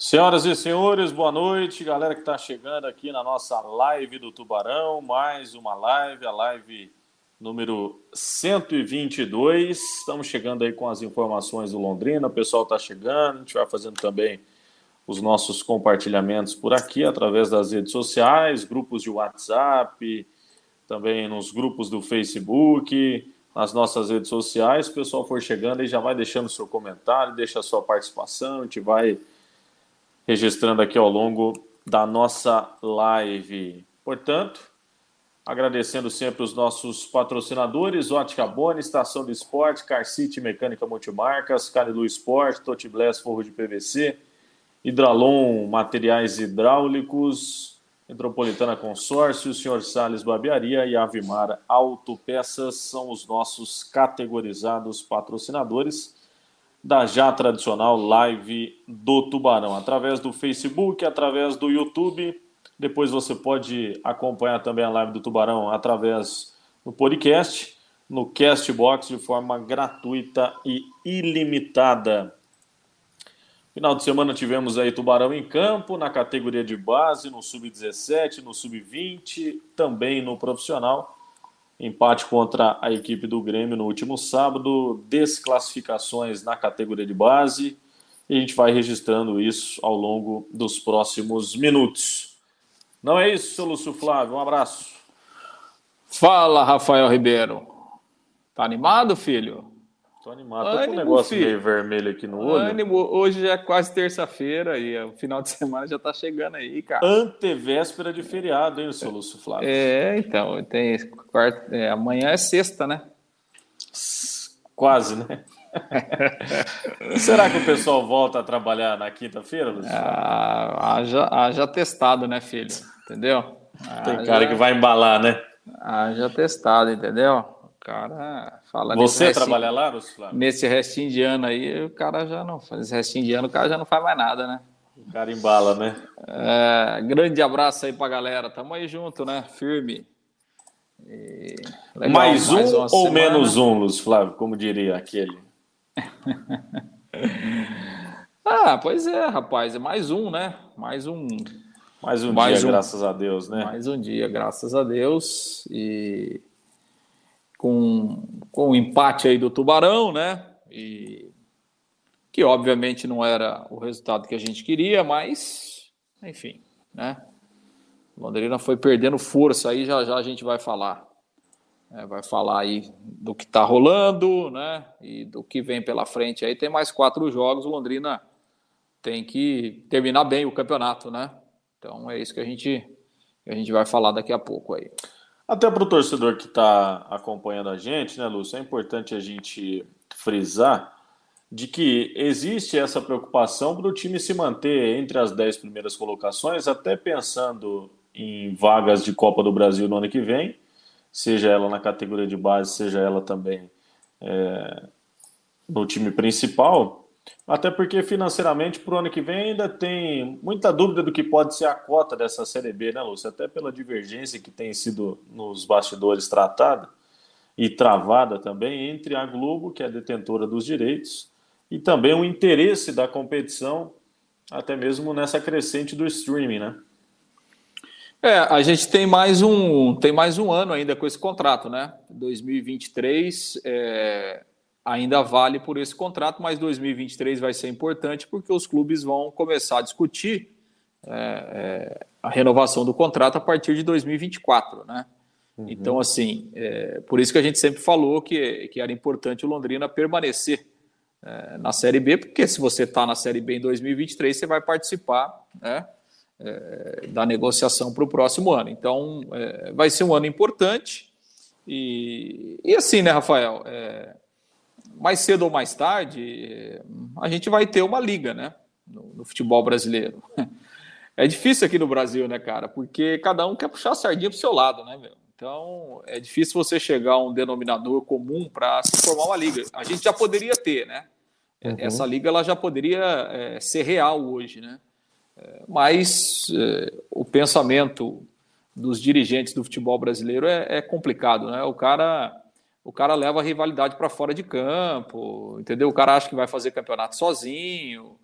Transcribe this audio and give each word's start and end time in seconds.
Senhoras 0.00 0.44
e 0.44 0.54
senhores, 0.54 1.10
boa 1.10 1.32
noite. 1.32 1.82
Galera 1.82 2.14
que 2.14 2.20
está 2.20 2.38
chegando 2.38 2.86
aqui 2.86 3.10
na 3.10 3.24
nossa 3.24 3.60
live 3.60 4.16
do 4.20 4.30
Tubarão, 4.30 5.00
mais 5.00 5.56
uma 5.56 5.74
live, 5.74 6.24
a 6.24 6.30
live 6.30 6.92
número 7.40 8.00
122. 8.14 9.76
Estamos 9.76 10.28
chegando 10.28 10.62
aí 10.62 10.72
com 10.72 10.88
as 10.88 11.02
informações 11.02 11.72
do 11.72 11.80
Londrina, 11.80 12.28
o 12.28 12.30
pessoal 12.30 12.62
está 12.62 12.78
chegando, 12.78 13.34
a 13.34 13.38
gente 13.40 13.54
vai 13.54 13.66
fazendo 13.66 14.00
também 14.00 14.38
os 15.04 15.20
nossos 15.20 15.64
compartilhamentos 15.64 16.54
por 16.54 16.72
aqui 16.72 17.02
através 17.02 17.50
das 17.50 17.72
redes 17.72 17.90
sociais, 17.90 18.62
grupos 18.62 19.02
de 19.02 19.10
WhatsApp, 19.10 20.24
também 20.86 21.26
nos 21.26 21.50
grupos 21.50 21.90
do 21.90 22.00
Facebook, 22.00 23.28
nas 23.52 23.74
nossas 23.74 24.10
redes 24.10 24.28
sociais. 24.28 24.86
O 24.86 24.94
pessoal 24.94 25.26
for 25.26 25.42
chegando 25.42 25.80
aí 25.80 25.88
já 25.88 25.98
vai 25.98 26.14
deixando 26.14 26.48
seu 26.48 26.68
comentário, 26.68 27.34
deixa 27.34 27.58
a 27.58 27.64
sua 27.64 27.82
participação, 27.82 28.60
a 28.60 28.62
gente 28.62 28.78
vai 28.78 29.18
registrando 30.28 30.82
aqui 30.82 30.98
ao 30.98 31.08
longo 31.08 31.54
da 31.86 32.06
nossa 32.06 32.76
live. 32.82 33.82
Portanto, 34.04 34.60
agradecendo 35.44 36.10
sempre 36.10 36.42
os 36.42 36.52
nossos 36.52 37.06
patrocinadores, 37.06 38.10
Ótica 38.10 38.46
Boni, 38.46 38.78
Estação 38.78 39.24
do 39.24 39.32
Esporte, 39.32 39.86
Car 39.86 40.04
City 40.04 40.38
Mecânica 40.38 40.86
Multimarcas, 40.86 41.70
Carilu 41.70 42.04
Esporte, 42.04 42.60
Totibless 42.60 43.22
Forro 43.22 43.42
de 43.42 43.50
PVC, 43.50 44.18
Hidralon 44.84 45.66
Materiais 45.66 46.38
Hidráulicos, 46.38 47.80
Metropolitana 48.06 48.76
Consórcio, 48.76 49.54
Senhor 49.54 49.82
Sales 49.82 50.22
Barbearia 50.22 50.84
e 50.84 50.94
Avimar 50.94 51.58
Autopeças 51.66 52.74
são 52.74 53.10
os 53.10 53.26
nossos 53.26 53.82
categorizados 53.82 55.00
patrocinadores 55.00 56.17
da 56.82 57.06
já 57.06 57.30
tradicional 57.32 57.96
live 57.96 58.82
do 58.86 59.28
Tubarão, 59.30 59.74
através 59.74 60.20
do 60.20 60.32
Facebook, 60.32 61.04
através 61.04 61.56
do 61.56 61.68
YouTube. 61.68 62.40
Depois 62.78 63.10
você 63.10 63.34
pode 63.34 64.00
acompanhar 64.04 64.60
também 64.60 64.84
a 64.84 64.90
live 64.90 65.12
do 65.12 65.20
Tubarão 65.20 65.70
através 65.70 66.56
do 66.84 66.92
podcast, 66.92 67.76
no 68.08 68.26
Castbox, 68.26 69.08
de 69.08 69.18
forma 69.18 69.58
gratuita 69.58 70.54
e 70.64 70.82
ilimitada. 71.04 72.34
Final 73.74 73.94
de 73.94 74.02
semana 74.02 74.34
tivemos 74.34 74.78
aí 74.78 74.90
Tubarão 74.90 75.32
em 75.32 75.46
campo, 75.46 75.96
na 75.98 76.08
categoria 76.08 76.64
de 76.64 76.76
base, 76.76 77.30
no 77.30 77.42
Sub-17, 77.42 78.42
no 78.42 78.54
Sub-20, 78.54 79.60
também 79.76 80.22
no 80.22 80.36
profissional. 80.36 81.17
Empate 81.78 82.24
contra 82.24 82.76
a 82.82 82.92
equipe 82.92 83.26
do 83.26 83.40
Grêmio 83.40 83.76
no 83.76 83.84
último 83.84 84.18
sábado, 84.18 85.04
desclassificações 85.08 86.42
na 86.42 86.56
categoria 86.56 87.06
de 87.06 87.14
base, 87.14 87.78
e 88.28 88.36
a 88.36 88.40
gente 88.40 88.54
vai 88.54 88.72
registrando 88.72 89.40
isso 89.40 89.80
ao 89.84 89.94
longo 89.94 90.48
dos 90.52 90.78
próximos 90.78 91.54
minutos. 91.54 92.36
Não 93.02 93.18
é 93.18 93.32
isso, 93.32 93.54
seu 93.54 93.64
Lúcio 93.64 93.94
Flávio? 93.94 94.34
Um 94.34 94.40
abraço. 94.40 94.92
Fala, 96.08 96.64
Rafael 96.64 97.08
Ribeiro. 97.08 97.66
Tá 98.54 98.64
animado, 98.64 99.14
filho? 99.14 99.64
Tô 100.28 100.32
animado. 100.32 100.70
Tô 100.70 100.84
com 100.84 100.92
um 100.92 100.96
negócio 100.96 101.34
filho. 101.34 101.46
meio 101.46 101.60
vermelho 101.60 102.10
aqui 102.10 102.26
no 102.26 102.38
olho. 102.38 102.66
Ânimo. 102.66 102.96
Hoje 102.96 103.40
já 103.40 103.54
é 103.54 103.56
quase 103.56 103.94
terça-feira 103.94 104.78
e 104.78 105.02
o 105.02 105.12
final 105.12 105.40
de 105.40 105.48
semana 105.56 105.86
já 105.86 105.98
tá 105.98 106.12
chegando 106.12 106.56
aí, 106.56 106.82
cara. 106.82 107.06
Antevéspera 107.06 108.12
de 108.12 108.22
feriado, 108.22 108.78
hein, 108.78 108.88
o 108.88 108.92
seu 108.92 109.10
Lúcio 109.10 109.38
Flávio? 109.38 109.66
É, 109.66 110.18
então. 110.18 110.62
Tem 110.64 110.98
quarta, 111.32 111.74
é, 111.74 111.88
amanhã 111.88 112.28
é 112.28 112.36
sexta, 112.36 112.86
né? 112.86 113.04
Quase, 114.76 115.16
né? 115.16 115.44
Será 117.16 117.48
que 117.48 117.56
o 117.56 117.64
pessoal 117.64 118.06
volta 118.06 118.40
a 118.40 118.42
trabalhar 118.42 118.98
na 118.98 119.10
quinta-feira, 119.10 119.70
Lúcio? 119.70 119.90
Ah, 119.90 120.96
haja, 120.96 121.26
haja 121.32 121.66
testado, 121.66 122.28
né, 122.28 122.42
filho? 122.42 122.68
Entendeu? 123.04 123.56
Tem 124.04 124.26
cara 124.26 124.46
que 124.46 124.54
vai 124.54 124.74
embalar, 124.74 125.22
né? 125.22 125.40
Haja 125.80 126.28
testado, 126.28 126.90
entendeu? 126.90 127.57
Cara 127.88 128.60
fala. 128.70 128.94
Você 128.94 129.32
trabalha 129.32 129.70
lá, 129.70 129.88
Lúcio 129.88 130.14
Flávio? 130.14 130.38
Nesse 130.38 130.68
restinho 130.68 131.10
de 131.10 131.22
ano 131.22 131.46
aí, 131.46 131.84
o 131.84 131.90
cara 131.90 132.26
já 132.26 132.44
não 132.44 132.60
faz. 132.60 132.90
restinho 132.90 133.24
de 133.24 133.32
ano, 133.32 133.48
o 133.48 133.50
cara 133.50 133.68
já 133.68 133.78
não 133.78 133.86
faz 133.86 134.02
mais 134.02 134.16
nada, 134.16 134.46
né? 134.46 134.60
O 134.96 135.10
cara 135.10 135.32
embala, 135.32 135.74
né? 135.74 135.96
É, 136.26 137.00
grande 137.02 137.40
abraço 137.40 137.86
aí 137.86 137.92
pra 137.92 138.08
galera. 138.08 138.50
Tamo 138.50 138.74
aí 138.74 138.86
junto, 138.86 139.24
né? 139.24 139.42
Firme. 139.42 140.06
E... 141.06 141.54
Legal, 141.96 142.12
mais 142.12 142.50
um 142.50 142.54
mais 142.54 142.74
ou 142.74 142.88
semana. 142.88 143.10
menos 143.10 143.56
um, 143.56 143.78
Lúcio 143.78 144.04
Flávio, 144.04 144.34
como 144.34 144.56
diria 144.56 144.96
aquele. 144.96 145.38
ah, 148.44 148.76
pois 148.76 149.06
é, 149.06 149.26
rapaz. 149.26 149.74
É 149.74 149.78
mais 149.78 150.10
um, 150.10 150.30
né? 150.30 150.56
Mais 150.76 151.06
um. 151.06 151.26
Mais 152.02 152.22
um 152.22 152.32
mais 152.32 152.58
dia, 152.58 152.68
um... 152.68 152.70
graças 152.70 153.02
a 153.02 153.12
Deus, 153.12 153.48
né? 153.48 153.64
Mais 153.64 153.86
um 153.86 153.98
dia, 153.98 154.28
graças 154.28 154.74
a 154.74 154.84
Deus. 154.84 155.66
E 155.70 156.42
com, 157.58 158.40
com 158.50 158.70
o 158.70 158.76
empate 158.76 159.28
aí 159.28 159.36
do 159.36 159.50
Tubarão, 159.50 160.12
né? 160.12 160.46
E 160.70 161.30
que 162.32 162.44
obviamente 162.44 163.06
não 163.06 163.24
era 163.24 163.66
o 163.68 163.78
resultado 163.78 164.28
que 164.28 164.34
a 164.34 164.38
gente 164.38 164.62
queria, 164.64 165.02
mas 165.02 165.92
enfim, 166.22 166.62
né? 166.94 167.20
Londrina 168.16 168.58
foi 168.58 168.76
perdendo 168.76 169.18
força 169.18 169.70
aí, 169.70 169.84
já 169.84 170.04
já 170.04 170.16
a 170.16 170.22
gente 170.22 170.44
vai 170.44 170.58
falar. 170.58 171.06
É, 171.90 172.06
vai 172.06 172.22
falar 172.22 172.60
aí 172.60 172.92
do 173.00 173.34
que 173.34 173.46
tá 173.46 173.64
rolando, 173.64 174.50
né? 174.50 174.86
E 175.00 175.24
do 175.24 175.42
que 175.42 175.60
vem 175.60 175.82
pela 175.82 176.06
frente 176.06 176.44
aí. 176.44 176.54
Tem 176.54 176.68
mais 176.68 176.92
quatro 176.92 177.30
jogos, 177.30 177.64
Londrina 177.64 178.22
tem 179.00 179.24
que 179.24 179.84
terminar 179.88 180.24
bem 180.24 180.44
o 180.44 180.52
campeonato, 180.52 181.10
né? 181.10 181.30
Então 181.78 182.10
é 182.10 182.18
isso 182.18 182.34
que 182.34 182.40
a 182.40 182.44
gente, 182.44 182.86
que 183.44 183.50
a 183.50 183.54
gente 183.54 183.72
vai 183.72 183.86
falar 183.86 184.12
daqui 184.12 184.32
a 184.32 184.38
pouco 184.38 184.74
aí. 184.74 184.90
Até 185.48 185.70
para 185.70 185.82
o 185.82 185.88
torcedor 185.88 186.36
que 186.36 186.44
está 186.44 187.06
acompanhando 187.08 187.70
a 187.70 187.78
gente, 187.78 188.18
né, 188.18 188.26
Lúcio, 188.26 188.58
é 188.58 188.60
importante 188.60 189.14
a 189.14 189.20
gente 189.20 189.82
frisar 190.14 190.94
de 191.50 191.66
que 191.66 192.12
existe 192.14 192.78
essa 192.78 193.00
preocupação 193.00 193.74
para 193.74 193.88
o 193.88 193.94
time 193.94 194.20
se 194.20 194.34
manter 194.34 194.98
entre 194.98 195.18
as 195.18 195.32
dez 195.32 195.56
primeiras 195.56 195.96
colocações, 195.96 196.68
até 196.68 196.94
pensando 196.94 197.90
em 198.14 198.54
vagas 198.54 199.02
de 199.02 199.14
Copa 199.14 199.42
do 199.42 199.50
Brasil 199.50 199.88
no 199.88 199.96
ano 199.96 200.10
que 200.10 200.20
vem, 200.20 200.54
seja 201.10 201.48
ela 201.48 201.70
na 201.70 201.80
categoria 201.80 202.26
de 202.26 202.36
base, 202.36 202.74
seja 202.74 203.00
ela 203.00 203.22
também 203.22 203.70
é, 204.20 204.88
no 205.66 205.86
time 205.86 206.10
principal. 206.10 207.07
Até 207.46 207.70
porque 207.70 208.02
financeiramente 208.02 208.78
para 208.78 208.94
o 208.94 208.98
ano 208.98 209.10
que 209.10 209.22
vem 209.22 209.50
ainda 209.50 209.68
tem 209.68 210.38
muita 210.42 210.72
dúvida 210.72 211.02
do 211.02 211.10
que 211.10 211.22
pode 211.22 211.56
ser 211.56 211.64
a 211.64 211.74
cota 211.74 212.14
dessa 212.14 212.44
Série 212.44 212.72
B, 212.72 212.92
né, 212.92 213.00
Lúcio? 213.02 213.28
Até 213.28 213.48
pela 213.48 213.72
divergência 213.72 214.38
que 214.38 214.50
tem 214.50 214.74
sido 214.74 215.18
nos 215.30 215.64
bastidores 215.64 216.28
tratada 216.28 216.88
e 217.56 217.70
travada 217.70 218.38
também 218.38 218.90
entre 218.90 219.16
a 219.16 219.24
Globo, 219.24 219.72
que 219.72 219.82
é 219.82 219.90
detentora 219.90 220.46
dos 220.46 220.64
direitos, 220.64 221.30
e 221.70 221.78
também 221.78 222.14
o 222.14 222.24
interesse 222.24 222.92
da 222.92 223.08
competição, 223.08 223.94
até 224.50 224.76
mesmo 224.76 225.12
nessa 225.12 225.40
crescente 225.40 225.96
do 225.96 226.06
streaming, 226.06 226.58
né? 226.58 226.76
É, 228.20 228.38
a 228.38 228.60
gente 228.62 228.88
tem 228.88 229.06
mais 229.06 229.42
um 229.42 229.94
tem 229.94 230.10
mais 230.10 230.38
um 230.38 230.50
ano 230.50 230.72
ainda 230.72 230.96
com 230.96 231.06
esse 231.06 231.18
contrato, 231.18 231.70
né? 231.70 231.94
2023 232.10 233.60
é, 233.64 234.44
ainda 234.88 235.22
vale 235.22 235.60
por 235.60 235.76
esse 235.76 235.94
contrato, 235.94 236.42
mas 236.42 236.58
2023 236.58 237.40
vai 237.40 237.52
ser 237.52 237.68
importante 237.68 238.26
porque 238.26 238.52
os 238.52 238.66
clubes 238.66 239.02
vão 239.02 239.30
começar 239.30 239.78
a 239.78 239.82
discutir 239.82 240.50
é, 241.06 241.12
é, 241.12 242.06
a 242.22 242.30
renovação 242.30 242.84
do 242.84 242.94
contrato 242.94 243.36
a 243.36 243.40
partir 243.40 243.74
de 243.74 243.82
2024, 243.82 244.84
né? 244.86 245.06
Uhum. 245.56 245.66
Então, 245.68 246.00
assim, 246.00 246.50
é, 246.54 247.00
por 247.00 247.20
isso 247.20 247.32
que 247.32 247.38
a 247.38 247.42
gente 247.42 247.58
sempre 247.58 247.80
falou 247.80 248.22
que, 248.22 248.68
que 248.68 248.80
era 248.80 248.90
importante 248.90 249.44
o 249.44 249.48
Londrina 249.48 249.88
permanecer 249.88 250.66
é, 251.22 251.58
na 251.58 251.72
Série 251.72 252.00
B, 252.00 252.16
porque 252.16 252.46
se 252.46 252.60
você 252.60 252.84
está 252.84 253.04
na 253.04 253.14
Série 253.14 253.40
B 253.40 253.56
em 253.56 253.60
2023, 253.60 254.36
você 254.36 254.46
vai 254.46 254.60
participar 254.60 255.46
né, 255.60 255.86
é, 256.38 257.06
da 257.08 257.26
negociação 257.26 257.92
para 257.92 258.04
o 258.04 258.08
próximo 258.08 258.52
ano. 258.52 258.70
Então, 258.70 259.20
é, 259.32 259.72
vai 259.72 259.90
ser 259.90 260.04
um 260.04 260.14
ano 260.14 260.26
importante. 260.26 261.12
E, 261.66 262.58
e 262.64 262.74
assim, 262.74 263.02
né, 263.02 263.10
Rafael? 263.10 263.62
Mais 264.98 265.20
cedo 265.20 265.42
ou 265.42 265.50
mais 265.50 265.74
tarde, 265.74 266.80
a 267.20 267.28
gente 267.28 267.48
vai 267.48 267.66
ter 267.66 267.82
uma 267.82 268.00
liga, 268.00 268.34
né? 268.34 268.54
No, 268.86 269.12
no, 269.14 269.24
futebol 269.24 269.62
brasileiro. 269.62 270.22
É 271.20 271.26
difícil 271.26 271.66
aqui 271.66 271.80
no 271.80 271.88
Brasil, 271.88 272.28
né, 272.28 272.38
cara? 272.38 272.68
Porque 272.68 273.18
cada 273.18 273.44
um 273.44 273.56
quer 273.56 273.66
puxar 273.66 273.90
a 273.90 273.94
sardinha 273.96 274.30
pro 274.30 274.38
seu 274.38 274.52
lado, 274.52 274.84
né, 274.84 274.96
meu? 274.96 275.10
Então, 275.34 276.00
é 276.06 276.20
difícil 276.20 276.54
você 276.54 276.78
chegar 276.78 277.14
a 277.14 277.24
um 277.24 277.32
denominador 277.32 278.02
comum 278.02 278.48
para 278.48 278.80
se 278.84 279.04
formar 279.04 279.24
uma 279.24 279.36
liga. 279.36 279.64
A 279.72 279.82
gente 279.82 280.04
já 280.04 280.12
poderia 280.12 280.52
ter, 280.52 280.86
né? 280.86 281.06
Uhum. 281.64 281.74
Essa 281.78 282.06
liga 282.06 282.28
ela 282.28 282.44
já 282.44 282.54
poderia 282.54 283.04
é, 283.32 283.60
ser 283.60 283.82
real 283.82 284.20
hoje, 284.20 284.60
né? 284.60 284.78
É, 285.36 285.62
mas 285.68 286.46
é, 286.52 286.92
o 287.10 287.24
pensamento 287.24 288.24
dos 288.74 289.00
dirigentes 289.00 289.54
do 289.54 289.64
futebol 289.64 289.98
brasileiro 289.98 290.46
é, 290.46 290.66
é 290.68 290.82
complicado, 290.82 291.50
né? 291.50 291.62
O 291.62 291.74
cara 291.74 292.32
o 292.84 292.92
cara 292.92 293.14
leva 293.14 293.40
a 293.40 293.42
rivalidade 293.42 293.96
para 293.96 294.08
fora 294.08 294.32
de 294.32 294.42
campo, 294.42 295.58
entendeu? 295.60 295.88
O 295.88 295.92
cara 295.92 296.16
acha 296.16 296.28
que 296.28 296.34
vai 296.34 296.46
fazer 296.46 296.70
campeonato 296.70 297.16
sozinho. 297.16 298.16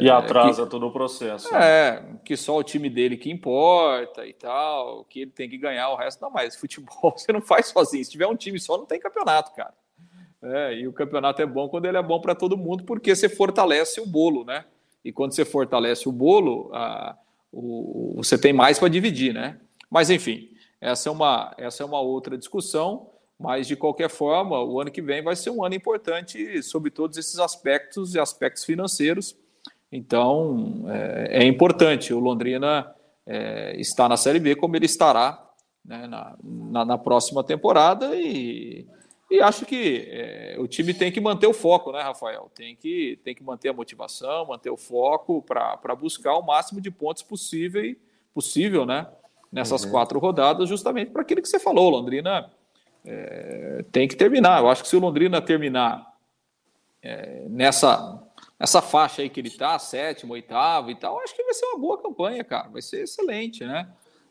E 0.00 0.08
atrasa 0.08 0.64
que, 0.64 0.70
todo 0.70 0.86
o 0.86 0.92
processo. 0.92 1.54
É, 1.54 2.00
né? 2.00 2.18
que 2.24 2.36
só 2.36 2.56
o 2.56 2.62
time 2.62 2.88
dele 2.88 3.16
que 3.16 3.30
importa 3.30 4.26
e 4.26 4.32
tal, 4.32 5.04
que 5.04 5.22
ele 5.22 5.30
tem 5.30 5.48
que 5.48 5.58
ganhar 5.58 5.88
o 5.90 5.96
resto. 5.96 6.20
Não, 6.20 6.30
mas 6.30 6.54
futebol 6.58 7.14
você 7.16 7.32
não 7.32 7.40
faz 7.40 7.66
sozinho. 7.66 8.04
Se 8.04 8.10
tiver 8.10 8.26
um 8.26 8.36
time 8.36 8.58
só, 8.60 8.76
não 8.76 8.86
tem 8.86 9.00
campeonato, 9.00 9.52
cara. 9.52 9.74
É, 10.42 10.74
e 10.74 10.86
o 10.86 10.92
campeonato 10.92 11.40
é 11.40 11.46
bom 11.46 11.68
quando 11.68 11.86
ele 11.86 11.96
é 11.96 12.02
bom 12.02 12.20
para 12.20 12.34
todo 12.34 12.56
mundo, 12.56 12.84
porque 12.84 13.14
você 13.14 13.28
fortalece 13.28 14.00
o 14.00 14.06
bolo, 14.06 14.44
né? 14.44 14.64
E 15.02 15.10
quando 15.10 15.32
você 15.32 15.44
fortalece 15.44 16.06
o 16.08 16.12
bolo, 16.12 16.70
a, 16.74 17.16
o, 17.50 18.14
você 18.16 18.36
tem 18.36 18.52
mais 18.52 18.78
para 18.78 18.88
dividir, 18.88 19.32
né? 19.32 19.58
Mas 19.90 20.10
enfim, 20.10 20.50
essa 20.80 21.08
é 21.08 21.12
uma, 21.12 21.54
essa 21.56 21.82
é 21.82 21.86
uma 21.86 22.00
outra 22.00 22.36
discussão. 22.36 23.10
Mas, 23.38 23.66
de 23.66 23.76
qualquer 23.76 24.08
forma, 24.08 24.62
o 24.62 24.80
ano 24.80 24.90
que 24.90 25.02
vem 25.02 25.22
vai 25.22 25.34
ser 25.34 25.50
um 25.50 25.64
ano 25.64 25.74
importante 25.74 26.62
sobre 26.62 26.90
todos 26.90 27.18
esses 27.18 27.38
aspectos 27.38 28.14
e 28.14 28.20
aspectos 28.20 28.64
financeiros. 28.64 29.36
Então, 29.90 30.84
é, 30.88 31.42
é 31.42 31.44
importante. 31.44 32.14
O 32.14 32.20
Londrina 32.20 32.94
é, 33.26 33.74
está 33.78 34.08
na 34.08 34.16
Série 34.16 34.38
B 34.38 34.54
como 34.54 34.76
ele 34.76 34.86
estará 34.86 35.50
né, 35.84 36.06
na, 36.06 36.36
na, 36.42 36.84
na, 36.84 36.98
próxima 36.98 37.44
temporada 37.44 38.14
e, 38.16 38.86
e 39.30 39.40
acho 39.40 39.66
que 39.66 40.06
é, 40.08 40.56
o 40.58 40.66
time 40.66 40.94
tem 40.94 41.12
que 41.12 41.20
manter 41.20 41.46
o 41.46 41.52
foco, 41.52 41.92
né, 41.92 42.00
Rafael? 42.00 42.50
Tem 42.54 42.74
que, 42.76 43.18
tem 43.24 43.34
que 43.34 43.42
manter 43.42 43.68
a 43.68 43.72
motivação, 43.72 44.46
manter 44.46 44.70
o 44.70 44.76
foco 44.76 45.42
para 45.42 45.94
buscar 45.94 46.36
o 46.36 46.42
máximo 46.42 46.80
de 46.80 46.90
pontos 46.90 47.22
possível, 47.22 47.94
possível 48.32 48.86
né, 48.86 49.06
nessas 49.52 49.84
uhum. 49.84 49.90
quatro 49.90 50.18
rodadas, 50.18 50.68
justamente 50.68 51.10
para 51.10 51.22
aquilo 51.22 51.42
que 51.42 51.48
você 51.48 51.58
falou, 51.58 51.90
Londrina 51.90 52.50
é, 53.04 53.84
tem 53.92 54.08
que 54.08 54.16
terminar. 54.16 54.60
Eu 54.60 54.68
acho 54.68 54.82
que 54.82 54.88
se 54.88 54.96
o 54.96 55.00
Londrina 55.00 55.40
terminar 55.40 56.14
é, 57.02 57.44
nessa, 57.48 58.22
nessa 58.58 58.80
faixa 58.80 59.22
aí 59.22 59.28
que 59.28 59.40
ele 59.40 59.48
está, 59.48 59.78
sétimo, 59.78 60.32
oitavo 60.32 60.90
e 60.90 60.96
tal, 60.96 61.20
acho 61.20 61.34
que 61.34 61.44
vai 61.44 61.54
ser 61.54 61.66
uma 61.66 61.78
boa 61.78 62.00
campanha, 62.00 62.42
cara. 62.42 62.68
Vai 62.68 62.82
ser 62.82 63.02
excelente, 63.02 63.64
né? 63.64 63.88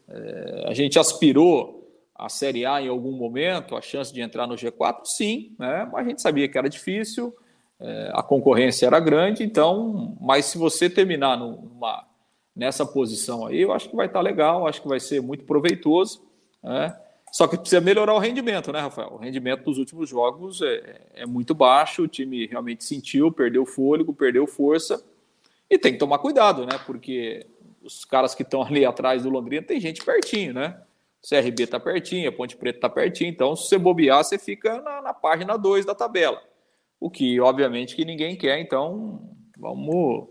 É, 0.07 0.65
a 0.67 0.73
gente 0.73 0.97
aspirou 0.97 1.83
a 2.15 2.29
Série 2.29 2.65
A 2.65 2.81
em 2.81 2.87
algum 2.87 3.11
momento, 3.11 3.75
a 3.75 3.81
chance 3.81 4.13
de 4.13 4.21
entrar 4.21 4.47
no 4.47 4.55
G4, 4.55 5.05
sim, 5.05 5.55
né? 5.57 5.87
Mas 5.91 6.05
a 6.05 6.09
gente 6.09 6.21
sabia 6.21 6.47
que 6.47 6.57
era 6.57 6.69
difícil, 6.69 7.35
é, 7.79 8.11
a 8.13 8.23
concorrência 8.23 8.85
era 8.85 8.99
grande, 8.99 9.43
então, 9.43 10.17
mas 10.21 10.45
se 10.45 10.57
você 10.57 10.89
terminar 10.89 11.37
numa, 11.37 12.07
nessa 12.55 12.85
posição 12.85 13.45
aí, 13.45 13.61
eu 13.61 13.73
acho 13.73 13.89
que 13.89 13.95
vai 13.95 14.05
estar 14.05 14.21
legal, 14.21 14.67
acho 14.67 14.81
que 14.81 14.87
vai 14.87 14.99
ser 14.99 15.21
muito 15.21 15.43
proveitoso, 15.43 16.23
né? 16.63 16.97
Só 17.33 17.47
que 17.47 17.57
precisa 17.57 17.81
melhorar 17.81 18.13
o 18.13 18.19
rendimento, 18.19 18.71
né, 18.71 18.79
Rafael? 18.79 19.13
O 19.13 19.17
rendimento 19.17 19.63
dos 19.63 19.79
últimos 19.79 20.07
jogos 20.07 20.61
é, 20.61 21.01
é 21.15 21.25
muito 21.25 21.55
baixo, 21.55 22.03
o 22.03 22.07
time 22.07 22.45
realmente 22.45 22.83
sentiu, 22.83 23.31
perdeu 23.31 23.65
fôlego, 23.65 24.13
perdeu 24.13 24.45
força. 24.45 25.03
E 25.67 25.79
tem 25.79 25.93
que 25.93 25.97
tomar 25.97 26.19
cuidado, 26.19 26.63
né? 26.63 26.79
Porque 26.85 27.47
os 27.81 28.05
caras 28.05 28.35
que 28.35 28.43
estão 28.43 28.61
ali 28.61 28.85
atrás 28.85 29.23
do 29.23 29.31
Londrina 29.31 29.65
tem 29.65 29.79
gente 29.79 30.05
pertinho, 30.05 30.53
né? 30.53 30.79
O 31.23 31.27
CRB 31.27 31.65
tá 31.65 31.79
pertinho, 31.79 32.29
a 32.29 32.31
Ponte 32.31 32.55
Preta 32.55 32.81
tá 32.81 32.89
pertinho, 32.89 33.31
então 33.31 33.55
se 33.55 33.67
você 33.67 33.79
bobear, 33.79 34.23
você 34.23 34.37
fica 34.37 34.79
na, 34.79 35.01
na 35.01 35.13
página 35.13 35.57
2 35.57 35.85
da 35.85 35.95
tabela. 35.95 36.39
O 36.99 37.09
que, 37.09 37.39
obviamente, 37.39 37.95
que 37.95 38.05
ninguém 38.05 38.35
quer, 38.35 38.59
então 38.59 39.27
vamos 39.57 40.27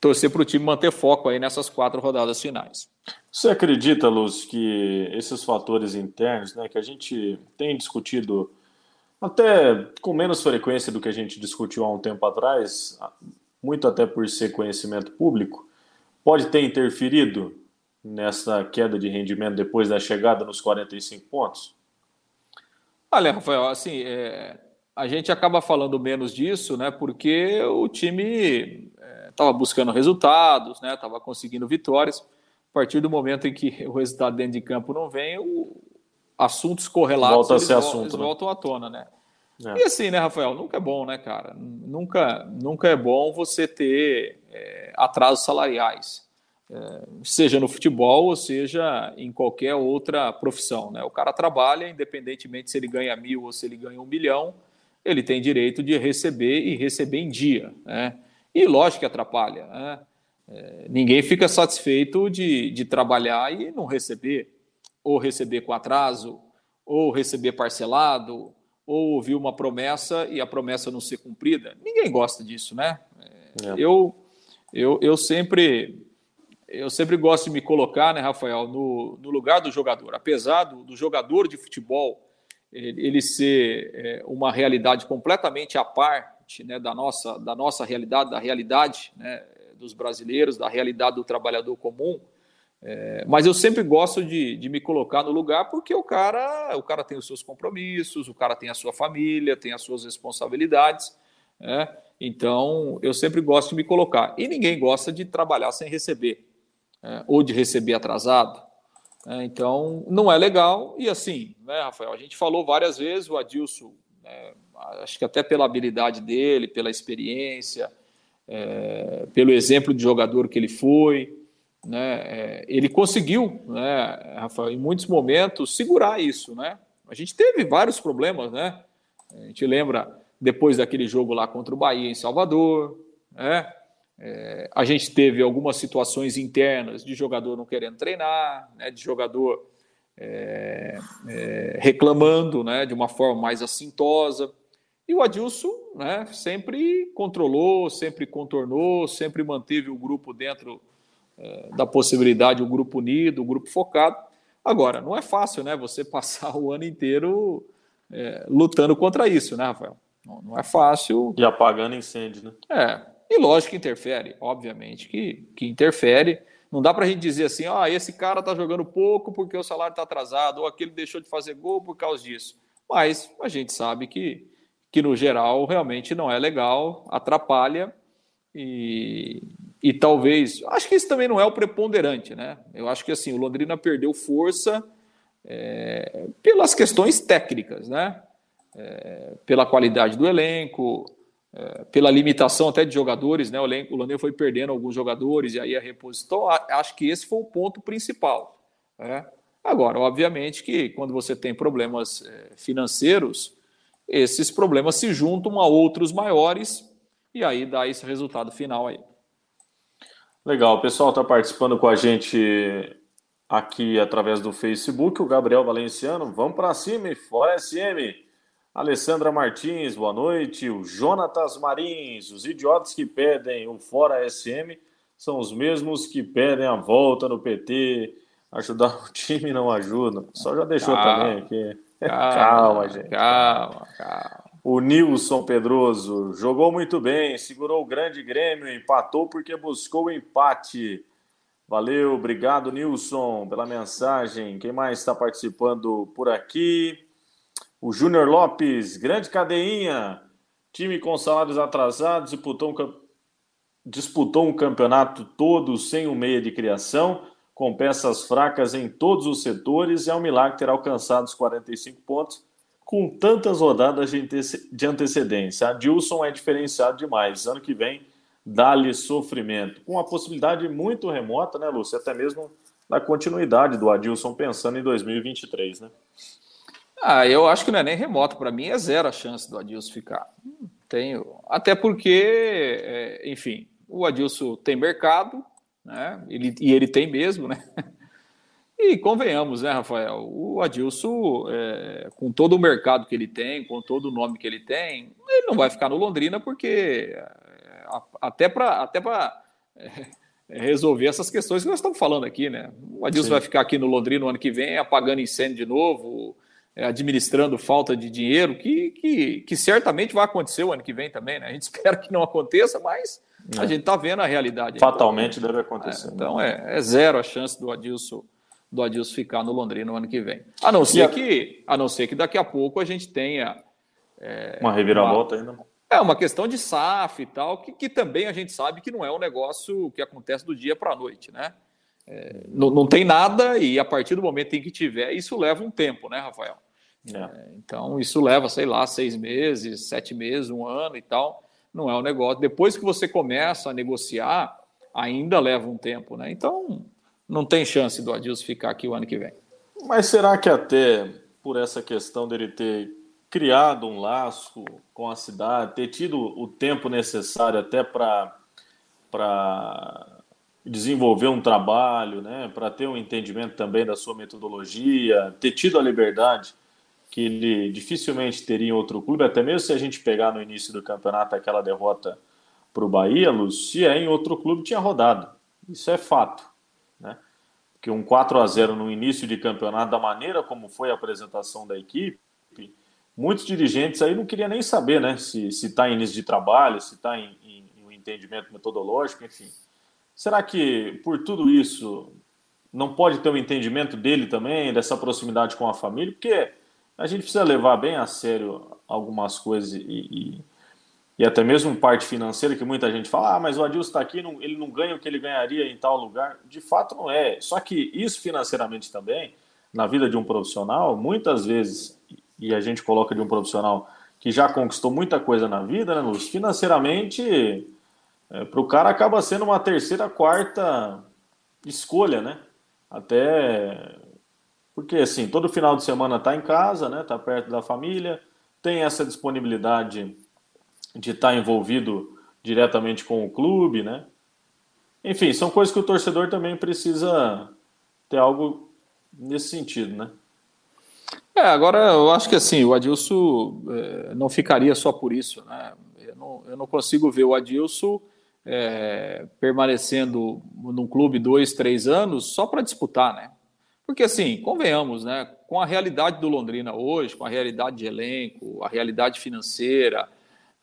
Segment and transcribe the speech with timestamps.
[0.00, 2.88] torcer para o time manter foco aí nessas quatro rodadas finais.
[3.30, 8.50] Você acredita, Luz, que esses fatores internos, né, que a gente tem discutido
[9.20, 12.98] até com menos frequência do que a gente discutiu há um tempo atrás,
[13.62, 15.68] muito até por ser conhecimento público,
[16.22, 17.54] pode ter interferido
[18.02, 21.74] nessa queda de rendimento depois da chegada nos 45 pontos?
[23.10, 24.56] Olha, Rafael, assim, é,
[24.94, 28.92] a gente acaba falando menos disso, né, porque o time
[29.38, 30.94] estava buscando resultados, né?
[30.94, 32.20] Estava conseguindo vitórias.
[32.20, 35.76] A partir do momento em que o resultado dentro de campo não vem, o
[36.36, 38.18] assuntos correlatos Volta eles, assunto, eles né?
[38.20, 39.06] voltam à tona, né?
[39.64, 39.80] É.
[39.80, 40.54] E assim, né, Rafael?
[40.54, 41.52] Nunca é bom, né, cara?
[41.56, 46.28] Nunca, nunca é bom você ter é, atrasos salariais,
[46.70, 51.02] é, seja no futebol ou seja em qualquer outra profissão, né?
[51.02, 54.54] O cara trabalha, independentemente se ele ganha mil ou se ele ganha um milhão,
[55.04, 58.16] ele tem direito de receber e receber em dia, né?
[58.58, 59.66] E lógico que atrapalha.
[59.68, 60.00] Né?
[60.48, 64.52] É, ninguém fica satisfeito de, de trabalhar e não receber,
[65.04, 66.40] ou receber com atraso,
[66.84, 68.52] ou receber parcelado,
[68.84, 71.76] ou ouvir uma promessa e a promessa não ser cumprida.
[71.84, 72.98] Ninguém gosta disso, né?
[73.62, 73.74] É.
[73.76, 74.16] Eu,
[74.72, 76.04] eu, eu sempre
[76.66, 80.14] eu sempre gosto de me colocar, né, Rafael, no, no lugar do jogador.
[80.14, 82.20] Apesar do, do jogador de futebol
[82.72, 87.84] ele, ele ser é, uma realidade completamente à par parte né, da, nossa, da nossa
[87.84, 92.18] realidade, da realidade né, dos brasileiros, da realidade do trabalhador comum.
[92.80, 96.82] É, mas eu sempre gosto de, de me colocar no lugar porque o cara, o
[96.82, 101.16] cara tem os seus compromissos, o cara tem a sua família, tem as suas responsabilidades.
[101.60, 101.88] Né?
[102.20, 104.34] Então, eu sempre gosto de me colocar.
[104.38, 106.48] E ninguém gosta de trabalhar sem receber,
[107.02, 108.62] é, ou de receber atrasado.
[109.26, 110.94] É, então, não é legal.
[110.98, 114.54] E assim, né, Rafael, a gente falou várias vezes, o Adilson né,
[115.02, 117.90] acho que até pela habilidade dele, pela experiência,
[118.46, 121.36] é, pelo exemplo de jogador que ele foi,
[121.84, 126.54] né, é, ele conseguiu, né, Rafael, em muitos momentos, segurar isso.
[126.54, 126.78] Né?
[127.08, 128.82] A gente teve vários problemas, né?
[129.34, 132.98] A gente lembra depois daquele jogo lá contra o Bahia em Salvador,
[133.32, 133.72] né?
[134.20, 139.64] É, a gente teve algumas situações internas de jogador não querendo treinar, né, de jogador
[140.16, 144.52] é, é, reclamando né, de uma forma mais assintosa.
[145.08, 150.82] E o Adilson né, sempre controlou, sempre contornou, sempre manteve o grupo dentro
[151.38, 154.16] é, da possibilidade, o grupo unido, o grupo focado.
[154.62, 157.64] Agora, não é fácil né, você passar o ano inteiro
[158.12, 159.96] é, lutando contra isso, né, Rafael?
[160.26, 161.34] Não, não, é fácil.
[161.38, 162.52] E apagando incêndio, né?
[162.68, 163.00] É,
[163.30, 166.38] e lógico que interfere, obviamente que, que interfere.
[166.70, 169.62] Não dá para a gente dizer assim, ah, esse cara está jogando pouco porque o
[169.62, 172.60] salário está atrasado, ou aquele deixou de fazer gol por causa disso.
[172.86, 174.46] Mas a gente sabe que
[174.90, 177.94] que no geral realmente não é legal, atrapalha
[178.54, 179.42] e,
[179.82, 180.62] e talvez.
[180.68, 182.58] Acho que isso também não é o preponderante, né?
[182.74, 184.82] Eu acho que assim, o Londrina perdeu força
[185.44, 188.22] é, pelas questões técnicas, né?
[188.76, 191.04] É, pela qualidade do elenco,
[191.52, 193.60] é, pela limitação até de jogadores, né?
[193.60, 196.48] O Londrina foi perdendo alguns jogadores e aí a reposição.
[196.48, 198.58] Acho que esse foi o ponto principal.
[198.98, 199.26] Né?
[199.62, 203.57] Agora, obviamente que quando você tem problemas é, financeiros,
[204.08, 206.84] esses problemas se juntam a outros maiores
[207.34, 208.98] e aí dá esse resultado final aí.
[210.44, 212.96] Legal, o pessoal está participando com a gente
[213.48, 218.26] aqui através do Facebook, o Gabriel Valenciano, vamos para cima, fora SM.
[218.74, 220.70] Alessandra Martins, boa noite.
[220.70, 224.78] O Jonatas Marins, os idiotas que pedem o fora SM
[225.16, 228.14] são os mesmos que pedem a volta no PT.
[228.52, 230.24] Ajudar o time não ajuda.
[230.32, 231.78] Só já deixou calma, também aqui.
[232.00, 233.08] Calma, calma, gente.
[233.08, 234.44] Calma, calma.
[234.62, 241.04] O Nilson Pedroso jogou muito bem, segurou o grande Grêmio, empatou porque buscou o empate.
[241.66, 244.58] Valeu, obrigado, Nilson, pela mensagem.
[244.58, 246.98] Quem mais está participando por aqui?
[247.80, 250.20] O Júnior Lopes, grande cadeinha.
[250.72, 252.94] Time com salários atrasados, disputou um,
[253.84, 257.26] disputou um campeonato todo sem o um meia de criação,
[257.58, 260.06] com peças fracas em todos os setores.
[260.06, 262.46] É um milagre ter alcançado os 45 pontos
[262.84, 265.66] com tantas rodadas de antecedência.
[265.66, 267.48] A Dilson é diferenciado demais.
[267.48, 268.06] Ano que vem,
[268.46, 269.80] dá-lhe sofrimento.
[269.80, 271.98] Com a possibilidade muito remota, né, Lúcio?
[271.98, 272.48] Até mesmo
[272.88, 275.90] da continuidade do Adilson pensando em 2023, né?
[277.02, 278.36] Ah, eu acho que não é nem remoto.
[278.36, 280.32] Para mim é zero a chance do Adilson ficar.
[280.88, 281.40] Tenho.
[281.48, 285.44] Até porque, é, enfim, o Adilson tem mercado,
[285.88, 286.22] né?
[286.28, 287.62] Ele, e ele tem mesmo, né?
[288.80, 290.24] E convenhamos, né, Rafael?
[290.30, 294.46] O Adilson, é, com todo o mercado que ele tem, com todo o nome que
[294.46, 297.28] ele tem, ele não vai ficar no Londrina porque é,
[298.22, 299.00] até para até
[299.76, 300.06] é,
[300.62, 302.70] resolver essas questões que nós estamos falando aqui, né?
[302.92, 303.32] O Adilson Sim.
[303.32, 306.36] vai ficar aqui no Londrina no ano que vem, apagando incêndio de novo,
[306.76, 311.10] é, administrando falta de dinheiro, que, que, que, certamente vai acontecer o ano que vem
[311.10, 311.48] também, né?
[311.48, 313.20] A gente espera que não aconteça, mas
[313.56, 314.78] a gente está vendo a realidade.
[314.78, 316.08] Fatalmente deve acontecer.
[316.08, 318.24] É, então é, é zero a chance do Adilson
[318.70, 320.42] do Adilson ficar no Londrina no ano que vem.
[320.62, 323.62] A não ser, que, a não ser que daqui a pouco a gente tenha.
[324.20, 325.66] É, uma reviravolta uma, ainda.
[325.90, 329.04] É uma questão de SAF e tal, que, que também a gente sabe que não
[329.04, 331.54] é um negócio que acontece do dia para a noite, né?
[332.06, 335.62] É, não, não tem nada e a partir do momento em que tiver, isso leva
[335.62, 336.56] um tempo, né, Rafael?
[337.14, 337.18] É.
[337.18, 341.47] É, então, isso leva, sei lá, seis meses, sete meses, um ano e tal.
[341.78, 342.40] Não é um negócio.
[342.40, 344.58] Depois que você começa a negociar,
[344.92, 346.28] ainda leva um tempo, né?
[346.28, 346.84] Então,
[347.28, 349.32] não tem chance do Adilson ficar aqui o ano que vem.
[349.86, 351.08] Mas será que até
[351.40, 352.90] por essa questão dele ter
[353.30, 358.34] criado um laço com a cidade, ter tido o tempo necessário até para
[360.66, 365.82] desenvolver um trabalho, né, para ter um entendimento também da sua metodologia, ter tido a
[365.82, 366.54] liberdade
[367.10, 370.72] que ele dificilmente teria em outro clube, até mesmo se a gente pegar no início
[370.72, 372.18] do campeonato aquela derrota
[372.72, 375.28] para o Bahia, Lucia, em outro clube tinha rodado.
[375.68, 376.48] Isso é fato
[377.80, 381.66] que um 4 a 0 no início de campeonato, da maneira como foi a apresentação
[381.66, 382.18] da equipe,
[383.16, 386.94] muitos dirigentes aí não queriam nem saber né, se está em início de trabalho, se
[386.94, 389.48] está em, em, em um entendimento metodológico, enfim.
[390.14, 392.12] Será que por tudo isso
[392.72, 396.12] não pode ter um entendimento dele também, dessa proximidade com a família?
[396.12, 396.52] Porque
[396.98, 400.44] a gente precisa levar bem a sério algumas coisas e, e
[401.18, 404.22] e até mesmo parte financeira, que muita gente fala, ah, mas o Adilson está aqui,
[404.22, 406.38] não, ele não ganha o que ele ganharia em tal lugar.
[406.44, 407.40] De fato, não é.
[407.40, 409.34] Só que isso financeiramente também,
[409.74, 412.00] na vida de um profissional, muitas vezes,
[412.38, 413.90] e a gente coloca de um profissional
[414.20, 416.28] que já conquistou muita coisa na vida, né, Luz?
[416.28, 417.66] Financeiramente,
[418.30, 421.02] é, para o cara acaba sendo uma terceira, quarta
[421.66, 422.38] escolha, né?
[422.88, 423.96] Até
[424.78, 427.00] porque assim, todo final de semana está em casa, né?
[427.00, 428.22] Está perto da família,
[428.62, 430.16] tem essa disponibilidade
[430.94, 434.06] de estar envolvido diretamente com o clube, né?
[435.02, 437.50] Enfim, são coisas que o torcedor também precisa
[438.08, 438.70] ter algo
[439.12, 440.10] nesse sentido, né?
[441.34, 445.72] É, agora eu acho que assim, o Adilson é, não ficaria só por isso, né?
[445.98, 448.00] Eu não, eu não consigo ver o Adilson
[448.46, 453.32] é, permanecendo num clube dois, três anos só para disputar, né?
[453.88, 455.26] Porque assim, convenhamos, né?
[455.46, 460.06] Com a realidade do Londrina hoje, com a realidade de elenco, a realidade financeira,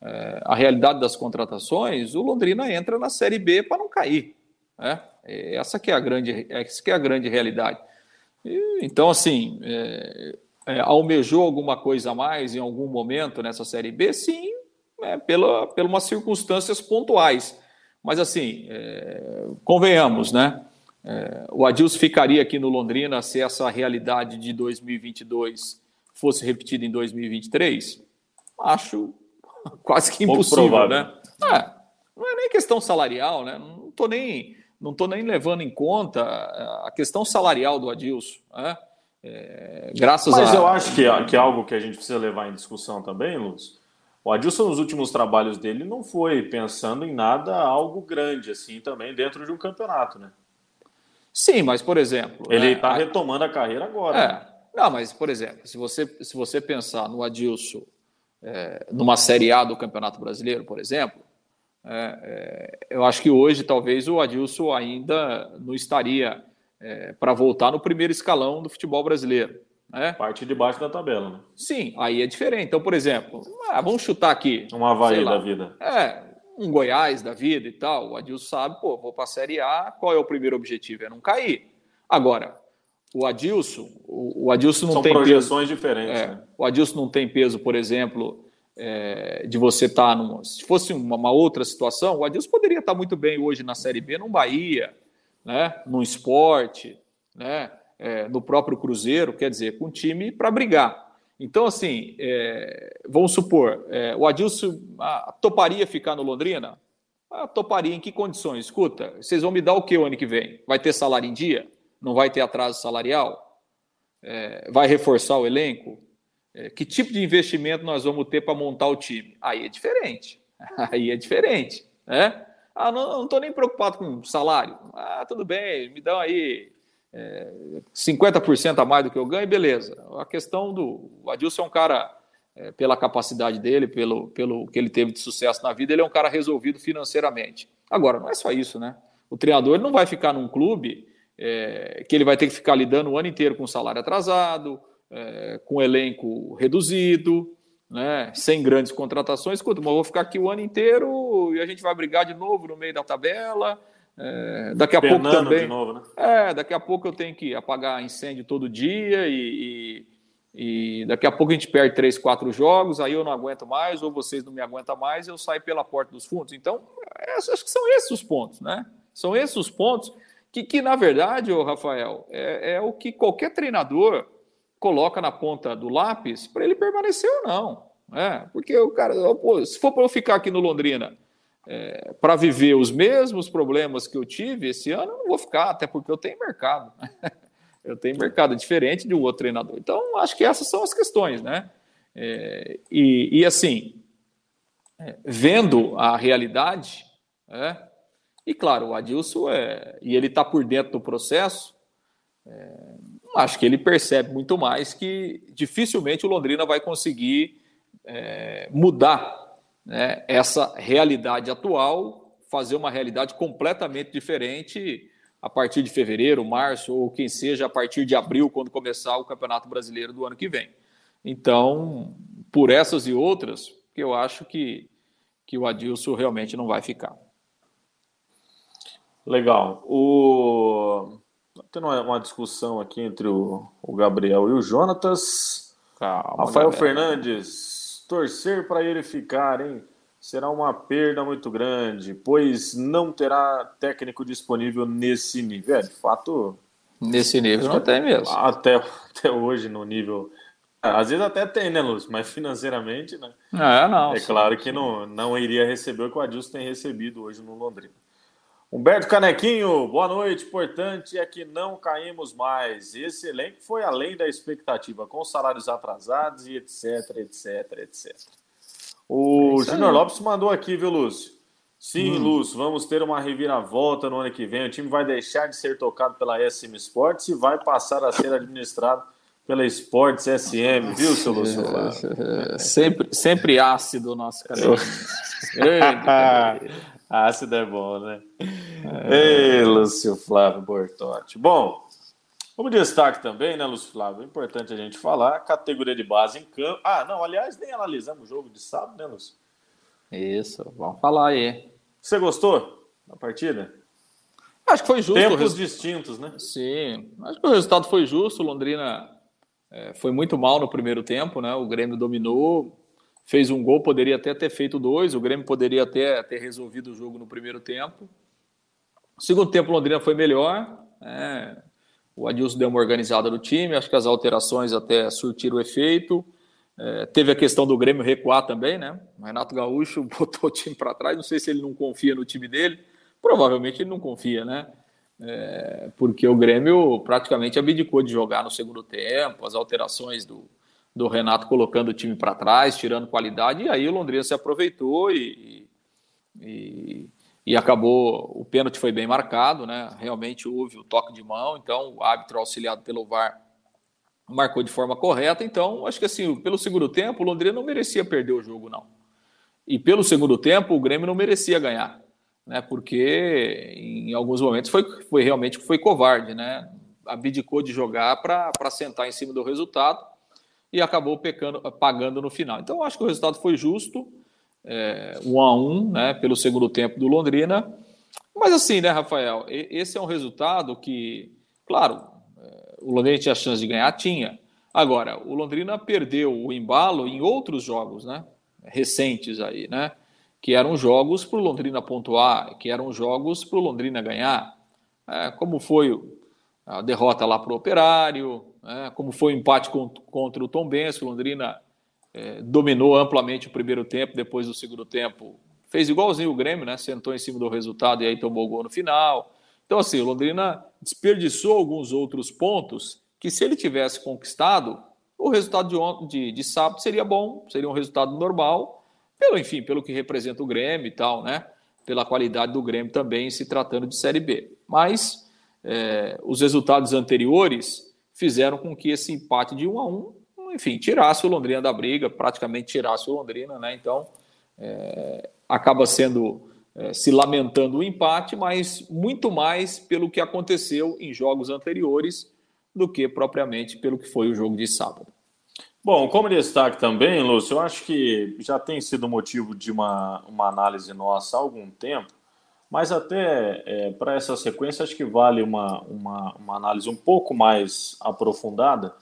[0.00, 4.36] é, a realidade das contratações, o Londrina entra na Série B para não cair.
[4.78, 5.02] Né?
[5.24, 7.80] Essa que é a grande, essa que é a grande realidade.
[8.44, 13.90] E, então, assim, é, é, almejou alguma coisa a mais em algum momento nessa Série
[13.90, 14.12] B?
[14.12, 14.52] Sim,
[15.02, 17.60] é, pela, pelas umas circunstâncias pontuais.
[18.04, 20.64] Mas, assim, é, convenhamos, né?
[21.08, 25.80] É, o Adilson ficaria aqui no Londrina se essa realidade de 2022
[26.12, 28.02] fosse repetida em 2023?
[28.60, 29.14] Acho
[29.84, 31.12] quase que impossível, né?
[31.44, 31.70] É,
[32.16, 33.56] não é nem questão salarial, né?
[33.56, 38.40] Não estou nem, não tô nem levando em conta a questão salarial do Adilson.
[38.52, 38.76] Né?
[39.22, 40.56] É, graças Mas a...
[40.56, 43.38] eu acho que, é, que é algo que a gente precisa levar em discussão também,
[43.38, 43.78] Luz.
[44.24, 49.14] O Adilson, nos últimos trabalhos dele, não foi pensando em nada, algo grande assim também
[49.14, 50.32] dentro de um campeonato, né?
[51.36, 52.50] Sim, mas por exemplo.
[52.50, 54.18] Ele está né, retomando a carreira agora.
[54.18, 54.28] É.
[54.28, 54.46] Né?
[54.74, 57.82] Não, mas por exemplo, se você, se você pensar no Adilson
[58.42, 61.20] é, numa Série A do Campeonato Brasileiro, por exemplo,
[61.84, 66.42] é, é, eu acho que hoje talvez o Adilson ainda não estaria
[66.80, 69.60] é, para voltar no primeiro escalão do futebol brasileiro.
[69.90, 70.14] Né?
[70.14, 71.40] Parte de baixo da tabela, né?
[71.54, 72.64] Sim, aí é diferente.
[72.64, 74.66] Então, por exemplo, ah, vamos chutar aqui.
[74.72, 75.76] Um Havaí da vida.
[75.80, 76.22] É,
[76.58, 78.10] um Goiás da vida e tal.
[78.10, 81.04] O Adilson sabe, pô, vou para a Série A, qual é o primeiro objetivo?
[81.04, 81.66] É não cair.
[82.08, 82.58] Agora,
[83.14, 86.20] o Adilson, o, o Adilson não São tem projeções peso, diferentes.
[86.20, 86.42] É, né?
[86.56, 88.44] O Adilson não tem peso, por exemplo,
[88.76, 90.44] é, de você estar tá numa.
[90.44, 93.74] Se fosse uma, uma, outra situação, o Adilson poderia estar tá muito bem hoje na
[93.74, 94.94] Série B, no Bahia,
[95.44, 96.98] né, no esporte,
[97.34, 101.05] né, é, no próprio Cruzeiro, quer dizer, com time para brigar.
[101.38, 106.80] Então, assim, é, vamos supor, é, o Adilson ah, toparia ficar no Londrina?
[107.30, 108.66] Ah, toparia em que condições?
[108.66, 110.62] Escuta, vocês vão me dar o que o ano que vem?
[110.66, 111.68] Vai ter salário em dia?
[112.00, 113.62] Não vai ter atraso salarial?
[114.22, 116.02] É, vai reforçar o elenco?
[116.54, 119.36] É, que tipo de investimento nós vamos ter para montar o time?
[119.40, 120.40] Aí é diferente.
[120.90, 121.84] Aí é diferente.
[122.06, 122.46] Né?
[122.74, 124.78] Ah, não estou nem preocupado com salário.
[124.94, 126.72] Ah, tudo bem, me dão aí
[127.18, 127.50] é,
[127.94, 129.96] 50% a mais do que eu ganho, beleza.
[130.18, 131.10] A questão do.
[131.24, 132.14] O Adilson é um cara,
[132.54, 136.04] é, pela capacidade dele, pelo, pelo que ele teve de sucesso na vida, ele é
[136.04, 137.70] um cara resolvido financeiramente.
[137.90, 138.94] Agora, não é só isso, né?
[139.30, 141.08] O treinador não vai ficar num clube
[141.38, 144.78] é, que ele vai ter que ficar lidando o ano inteiro com salário atrasado,
[145.10, 147.56] é, com elenco reduzido,
[147.88, 149.58] né, sem grandes contratações.
[149.58, 152.34] Escuta, mas eu vou ficar aqui o ano inteiro e a gente vai brigar de
[152.34, 153.80] novo no meio da tabela.
[154.18, 155.66] É, daqui a Penando pouco também.
[155.66, 156.02] Novo, né?
[156.16, 160.06] É, daqui a pouco eu tenho que apagar incêndio todo dia e,
[160.54, 163.66] e, e, daqui a pouco a gente perde três, quatro jogos, aí eu não aguento
[163.66, 166.54] mais, ou vocês não me aguentam mais, eu saio pela porta dos fundos.
[166.54, 166.80] Então,
[167.18, 168.86] é, acho que são esses os pontos, né?
[169.12, 170.12] São esses os pontos
[170.50, 174.26] que, que na verdade, ô Rafael, é, é o que qualquer treinador
[174.78, 177.86] coloca na ponta do lápis para ele permanecer ou não.
[178.08, 178.48] Né?
[178.52, 179.14] Porque o cara,
[179.66, 181.16] se for para eu ficar aqui no Londrina
[181.66, 185.70] é, para viver os mesmos problemas que eu tive esse ano, eu não vou ficar,
[185.70, 186.92] até porque eu tenho mercado.
[187.84, 189.76] eu tenho mercado diferente de um outro treinador.
[189.78, 191.70] Então, acho que essas são as questões, né?
[192.14, 194.00] É, e, e, assim,
[194.98, 197.04] é, vendo a realidade,
[197.48, 197.76] é,
[198.46, 201.74] e claro, o Adilson é, e ele está por dentro do processo,
[202.46, 202.72] é,
[203.36, 207.60] acho que ele percebe muito mais que dificilmente o Londrina vai conseguir
[208.04, 209.45] é, mudar
[209.86, 215.08] né, essa realidade atual, fazer uma realidade completamente diferente
[215.40, 219.24] a partir de fevereiro, março, ou quem seja a partir de abril, quando começar o
[219.24, 220.70] Campeonato Brasileiro do ano que vem.
[221.24, 222.16] Então,
[222.50, 224.90] por essas e outras, eu acho que,
[225.46, 227.16] que o Adilson realmente não vai ficar.
[229.24, 229.82] Legal.
[229.86, 231.18] O...
[231.72, 235.76] Tendo uma, discussão aqui entre o, o Gabriel e o Jonatas.
[235.98, 236.72] Calma, Rafael Gabriel.
[236.72, 237.75] Fernandes,
[238.06, 239.82] torcer para ele ficar, hein?
[240.20, 245.76] Será uma perda muito grande, pois não terá técnico disponível nesse nível.
[245.76, 246.58] É, de fato.
[247.00, 248.28] Nesse nível não tem mesmo.
[248.30, 250.32] Até, até hoje, no nível.
[250.82, 252.10] Às vezes até tem, né, Lúcio?
[252.10, 253.32] Mas financeiramente, né?
[253.52, 254.14] É, não.
[254.14, 257.42] É sim, claro que não, não iria receber o que o Adilson tem recebido hoje
[257.42, 257.94] no Londrina.
[258.70, 260.44] Humberto Canequinho, boa noite.
[260.44, 262.94] Importante é que não caímos mais.
[262.94, 268.16] Esse elenco foi além da expectativa, com salários atrasados e etc, etc, etc.
[269.08, 271.32] O é Júnior Lopes mandou aqui, viu, Lúcio?
[271.78, 272.22] Sim, hum.
[272.22, 274.66] Lúcio, vamos ter uma reviravolta no ano que vem.
[274.66, 278.32] O time vai deixar de ser tocado pela SM Sports e vai passar a ser
[278.32, 279.04] administrado
[279.46, 281.62] pela Sports SM, viu, seu Lúcio?
[282.58, 284.60] sempre, sempre ácido o nosso cara.
[287.08, 288.22] Ácido é bom, né?
[288.40, 289.58] É.
[289.58, 291.38] Ei, Lúcio Flávio Bortotti.
[291.38, 291.86] Bom,
[292.56, 294.22] como destaque também, né, Lúcio Flávio?
[294.22, 296.80] É importante a gente falar, categoria de base em campo.
[296.82, 299.34] Ah, não, aliás, nem analisamos o jogo de sábado, né, Lúcio?
[300.10, 301.70] Isso, vamos falar aí.
[302.00, 303.72] Você gostou da partida?
[304.66, 305.14] Acho que foi justo.
[305.14, 305.54] Tempos res...
[305.54, 306.32] distintos, né?
[306.38, 308.42] Sim, acho que o resultado foi justo.
[308.42, 309.08] Londrina
[309.70, 311.54] é, foi muito mal no primeiro tempo, né?
[311.54, 312.76] O Grêmio dominou,
[313.26, 316.94] fez um gol, poderia até ter feito dois, o Grêmio poderia até ter resolvido o
[316.94, 318.08] jogo no primeiro tempo.
[319.18, 320.78] Segundo tempo, Londrina foi melhor.
[321.02, 321.56] É,
[322.14, 326.24] o Adilson deu uma organizada no time, acho que as alterações até surtiram efeito.
[326.78, 329.00] É, teve a questão do Grêmio recuar também, né?
[329.18, 331.16] O Renato Gaúcho botou o time para trás.
[331.16, 332.78] Não sei se ele não confia no time dele.
[333.20, 334.68] Provavelmente ele não confia, né?
[335.18, 340.44] É, porque o Grêmio praticamente abdicou de jogar no segundo tempo, as alterações do,
[340.96, 345.10] do Renato colocando o time para trás, tirando qualidade, e aí o Londrina se aproveitou
[345.10, 345.68] e,
[346.40, 347.06] e,
[347.44, 348.32] e, acabou.
[348.34, 349.94] O pênalti foi bem marcado, né?
[349.98, 353.38] Realmente houve o toque de mão, então o árbitro auxiliado pelo VAR
[354.26, 355.44] marcou de forma correta.
[355.44, 358.86] Então, acho que assim, pelo segundo tempo, o Londrina não merecia perder o jogo, não.
[359.68, 362.00] E pelo segundo tempo, o Grêmio não merecia ganhar,
[362.46, 362.62] né?
[362.62, 366.72] Porque em alguns momentos foi, foi realmente foi covarde, né?
[367.04, 370.15] Abdicou de jogar para sentar em cima do resultado
[370.76, 372.60] e acabou pecando, pagando no final.
[372.60, 374.06] Então, acho que o resultado foi justo,
[374.64, 376.12] é, um a um, né?
[376.14, 377.72] Pelo segundo tempo do Londrina.
[378.34, 379.46] Mas assim, né, Rafael?
[379.48, 381.32] Esse é um resultado que,
[381.66, 382.02] claro,
[382.82, 383.90] o Londrina tinha chance de ganhar?
[383.92, 384.38] Tinha.
[384.72, 388.22] Agora, o Londrina perdeu o embalo em outros jogos, né?
[388.62, 389.92] Recentes aí, né?
[390.42, 394.54] Que eram jogos para o Londrina pontuar, que eram jogos para o Londrina ganhar.
[395.08, 395.98] É, como foi
[396.66, 401.00] a derrota lá para o Operário, é, como foi o empate contra o Tom Benz,
[401.00, 401.60] o Londrina
[402.12, 406.76] é, dominou amplamente o primeiro tempo, depois do segundo tempo fez igualzinho o Grêmio, né?
[406.76, 409.32] Sentou em cima do resultado e aí tomou o gol no final.
[409.66, 414.82] Então, assim, o Londrina desperdiçou alguns outros pontos que, se ele tivesse conquistado,
[415.18, 418.84] o resultado de, de, de sábado seria bom, seria um resultado normal,
[419.18, 421.46] pelo, enfim, pelo que representa o Grêmio e tal, né?
[421.84, 424.56] Pela qualidade do Grêmio também se tratando de Série B.
[424.68, 425.30] Mas
[425.64, 427.85] é, os resultados anteriores
[428.16, 430.14] fizeram com que esse empate de um a um,
[430.52, 433.74] enfim, tirasse o Londrina da briga, praticamente tirasse o Londrina, né?
[433.74, 434.08] Então,
[434.58, 441.12] é, acaba sendo é, se lamentando o empate, mas muito mais pelo que aconteceu em
[441.12, 442.32] jogos anteriores
[442.74, 445.06] do que propriamente pelo que foi o jogo de sábado.
[445.84, 450.48] Bom, como destaque também, Lúcio, eu acho que já tem sido motivo de uma, uma
[450.48, 452.12] análise nossa há algum tempo,
[452.70, 457.32] mas até é, para essa sequência acho que vale uma, uma, uma análise um pouco
[457.32, 458.94] mais aprofundada,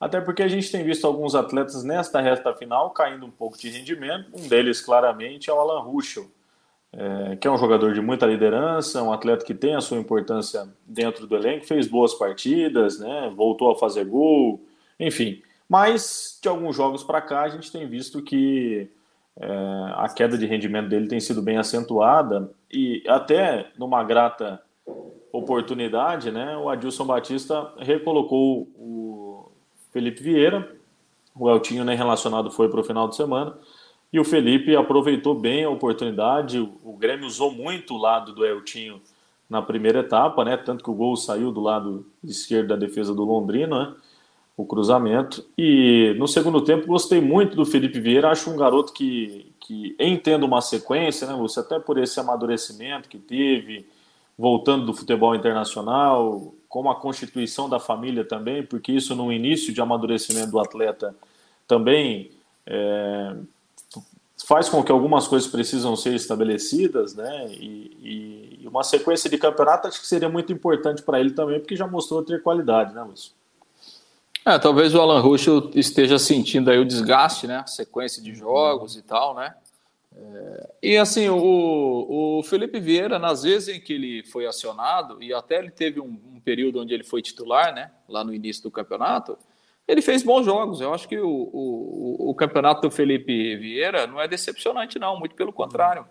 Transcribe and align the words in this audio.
até 0.00 0.20
porque 0.20 0.42
a 0.42 0.48
gente 0.48 0.70
tem 0.70 0.84
visto 0.84 1.06
alguns 1.06 1.34
atletas 1.34 1.82
nesta 1.82 2.20
reta 2.20 2.54
final 2.54 2.90
caindo 2.90 3.26
um 3.26 3.30
pouco 3.30 3.58
de 3.58 3.70
rendimento, 3.70 4.30
um 4.34 4.46
deles 4.46 4.80
claramente 4.80 5.50
é 5.50 5.52
o 5.52 5.58
Alan 5.58 5.80
Ruschel, 5.80 6.26
é, 6.92 7.36
que 7.36 7.48
é 7.48 7.50
um 7.50 7.58
jogador 7.58 7.92
de 7.92 8.00
muita 8.00 8.26
liderança, 8.26 9.02
um 9.02 9.12
atleta 9.12 9.44
que 9.44 9.54
tem 9.54 9.74
a 9.74 9.80
sua 9.80 9.98
importância 9.98 10.68
dentro 10.86 11.26
do 11.26 11.34
elenco, 11.34 11.66
fez 11.66 11.86
boas 11.86 12.14
partidas, 12.14 12.98
né, 12.98 13.32
voltou 13.34 13.70
a 13.70 13.78
fazer 13.78 14.04
gol, 14.04 14.64
enfim. 15.00 15.42
Mas 15.68 16.38
de 16.42 16.48
alguns 16.48 16.76
jogos 16.76 17.02
para 17.02 17.20
cá 17.20 17.42
a 17.42 17.48
gente 17.48 17.70
tem 17.70 17.86
visto 17.86 18.22
que 18.22 18.90
é, 19.40 19.48
a 19.94 20.08
queda 20.08 20.36
de 20.36 20.46
rendimento 20.46 20.88
dele 20.88 21.08
tem 21.08 21.20
sido 21.20 21.40
bem 21.40 21.58
acentuada 21.58 22.50
e 22.70 23.02
até 23.06 23.70
numa 23.78 24.02
grata 24.02 24.60
oportunidade, 25.32 26.30
né, 26.30 26.56
o 26.56 26.68
Adilson 26.68 27.04
Batista 27.04 27.72
recolocou 27.78 28.68
o 28.76 29.50
Felipe 29.92 30.22
Vieira, 30.22 30.76
o 31.34 31.48
Eltinho 31.48 31.84
nem 31.84 31.96
relacionado 31.96 32.50
foi 32.50 32.68
para 32.68 32.80
o 32.80 32.84
final 32.84 33.08
de 33.08 33.14
semana, 33.14 33.56
e 34.12 34.18
o 34.18 34.24
Felipe 34.24 34.74
aproveitou 34.74 35.34
bem 35.34 35.64
a 35.64 35.70
oportunidade. 35.70 36.58
O 36.58 36.96
Grêmio 36.96 37.26
usou 37.26 37.52
muito 37.52 37.94
o 37.94 37.98
lado 37.98 38.32
do 38.32 38.44
Eltinho 38.44 39.00
na 39.48 39.60
primeira 39.60 40.00
etapa, 40.00 40.44
né? 40.44 40.56
Tanto 40.56 40.82
que 40.82 40.90
o 40.90 40.94
gol 40.94 41.14
saiu 41.16 41.52
do 41.52 41.60
lado 41.60 42.06
esquerdo 42.24 42.68
da 42.68 42.76
defesa 42.76 43.14
do 43.14 43.24
Londrina, 43.24 43.90
né? 43.90 43.94
O 44.58 44.66
cruzamento. 44.66 45.46
E 45.56 46.16
no 46.18 46.26
segundo 46.26 46.60
tempo 46.60 46.88
gostei 46.88 47.20
muito 47.20 47.56
do 47.56 47.64
Felipe 47.64 48.00
Vieira. 48.00 48.30
Acho 48.30 48.50
um 48.50 48.56
garoto 48.56 48.92
que, 48.92 49.52
que 49.60 49.94
entendo 50.00 50.44
uma 50.44 50.60
sequência, 50.60 51.28
né, 51.28 51.34
Você 51.34 51.60
Até 51.60 51.78
por 51.78 51.96
esse 51.96 52.18
amadurecimento 52.18 53.08
que 53.08 53.18
teve, 53.18 53.86
voltando 54.36 54.84
do 54.84 54.92
futebol 54.92 55.34
internacional, 55.34 56.52
como 56.68 56.90
a 56.90 56.96
constituição 56.96 57.68
da 57.68 57.78
família 57.78 58.24
também, 58.24 58.64
porque 58.64 58.90
isso 58.90 59.14
no 59.14 59.32
início 59.32 59.72
de 59.72 59.80
amadurecimento 59.80 60.50
do 60.50 60.58
atleta 60.58 61.14
também 61.66 62.32
é, 62.66 63.36
faz 64.44 64.68
com 64.68 64.82
que 64.82 64.90
algumas 64.90 65.28
coisas 65.28 65.48
precisam 65.48 65.94
ser 65.94 66.14
estabelecidas, 66.14 67.14
né? 67.14 67.46
E, 67.52 68.60
e 68.62 68.66
uma 68.66 68.82
sequência 68.82 69.30
de 69.30 69.38
campeonato 69.38 69.88
acho 69.88 70.00
que 70.00 70.06
seria 70.06 70.28
muito 70.28 70.52
importante 70.52 71.02
para 71.02 71.20
ele 71.20 71.30
também, 71.30 71.60
porque 71.60 71.76
já 71.76 71.86
mostrou 71.86 72.24
ter 72.24 72.42
qualidade, 72.42 72.94
né, 72.94 73.02
Lúcio? 73.02 73.37
É, 74.48 74.58
talvez 74.58 74.94
o 74.94 75.00
Alan 75.00 75.20
Ruschel 75.20 75.70
esteja 75.74 76.18
sentindo 76.18 76.70
aí 76.70 76.78
o 76.78 76.84
desgaste, 76.86 77.46
né? 77.46 77.62
Sequência 77.66 78.22
de 78.22 78.34
jogos 78.34 78.96
e 78.96 79.02
tal, 79.02 79.34
né? 79.34 79.54
É, 80.16 80.70
e 80.82 80.96
assim, 80.96 81.28
o, 81.28 82.38
o 82.38 82.42
Felipe 82.42 82.80
Vieira, 82.80 83.18
nas 83.18 83.42
vezes 83.42 83.68
em 83.68 83.78
que 83.78 83.92
ele 83.92 84.24
foi 84.24 84.46
acionado, 84.46 85.22
e 85.22 85.34
até 85.34 85.58
ele 85.58 85.70
teve 85.70 86.00
um, 86.00 86.18
um 86.34 86.40
período 86.40 86.80
onde 86.80 86.94
ele 86.94 87.04
foi 87.04 87.20
titular, 87.20 87.74
né? 87.74 87.90
Lá 88.08 88.24
no 88.24 88.32
início 88.32 88.62
do 88.62 88.70
campeonato, 88.70 89.36
ele 89.86 90.00
fez 90.00 90.22
bons 90.22 90.46
jogos. 90.46 90.80
Eu 90.80 90.94
acho 90.94 91.06
que 91.06 91.18
o, 91.18 91.28
o, 91.28 92.30
o, 92.30 92.34
campeonato 92.34 92.80
do 92.80 92.90
Felipe 92.90 93.54
Vieira 93.54 94.06
não 94.06 94.18
é 94.18 94.26
decepcionante, 94.26 94.98
não. 94.98 95.18
Muito 95.18 95.34
pelo 95.34 95.52
contrário. 95.52 96.06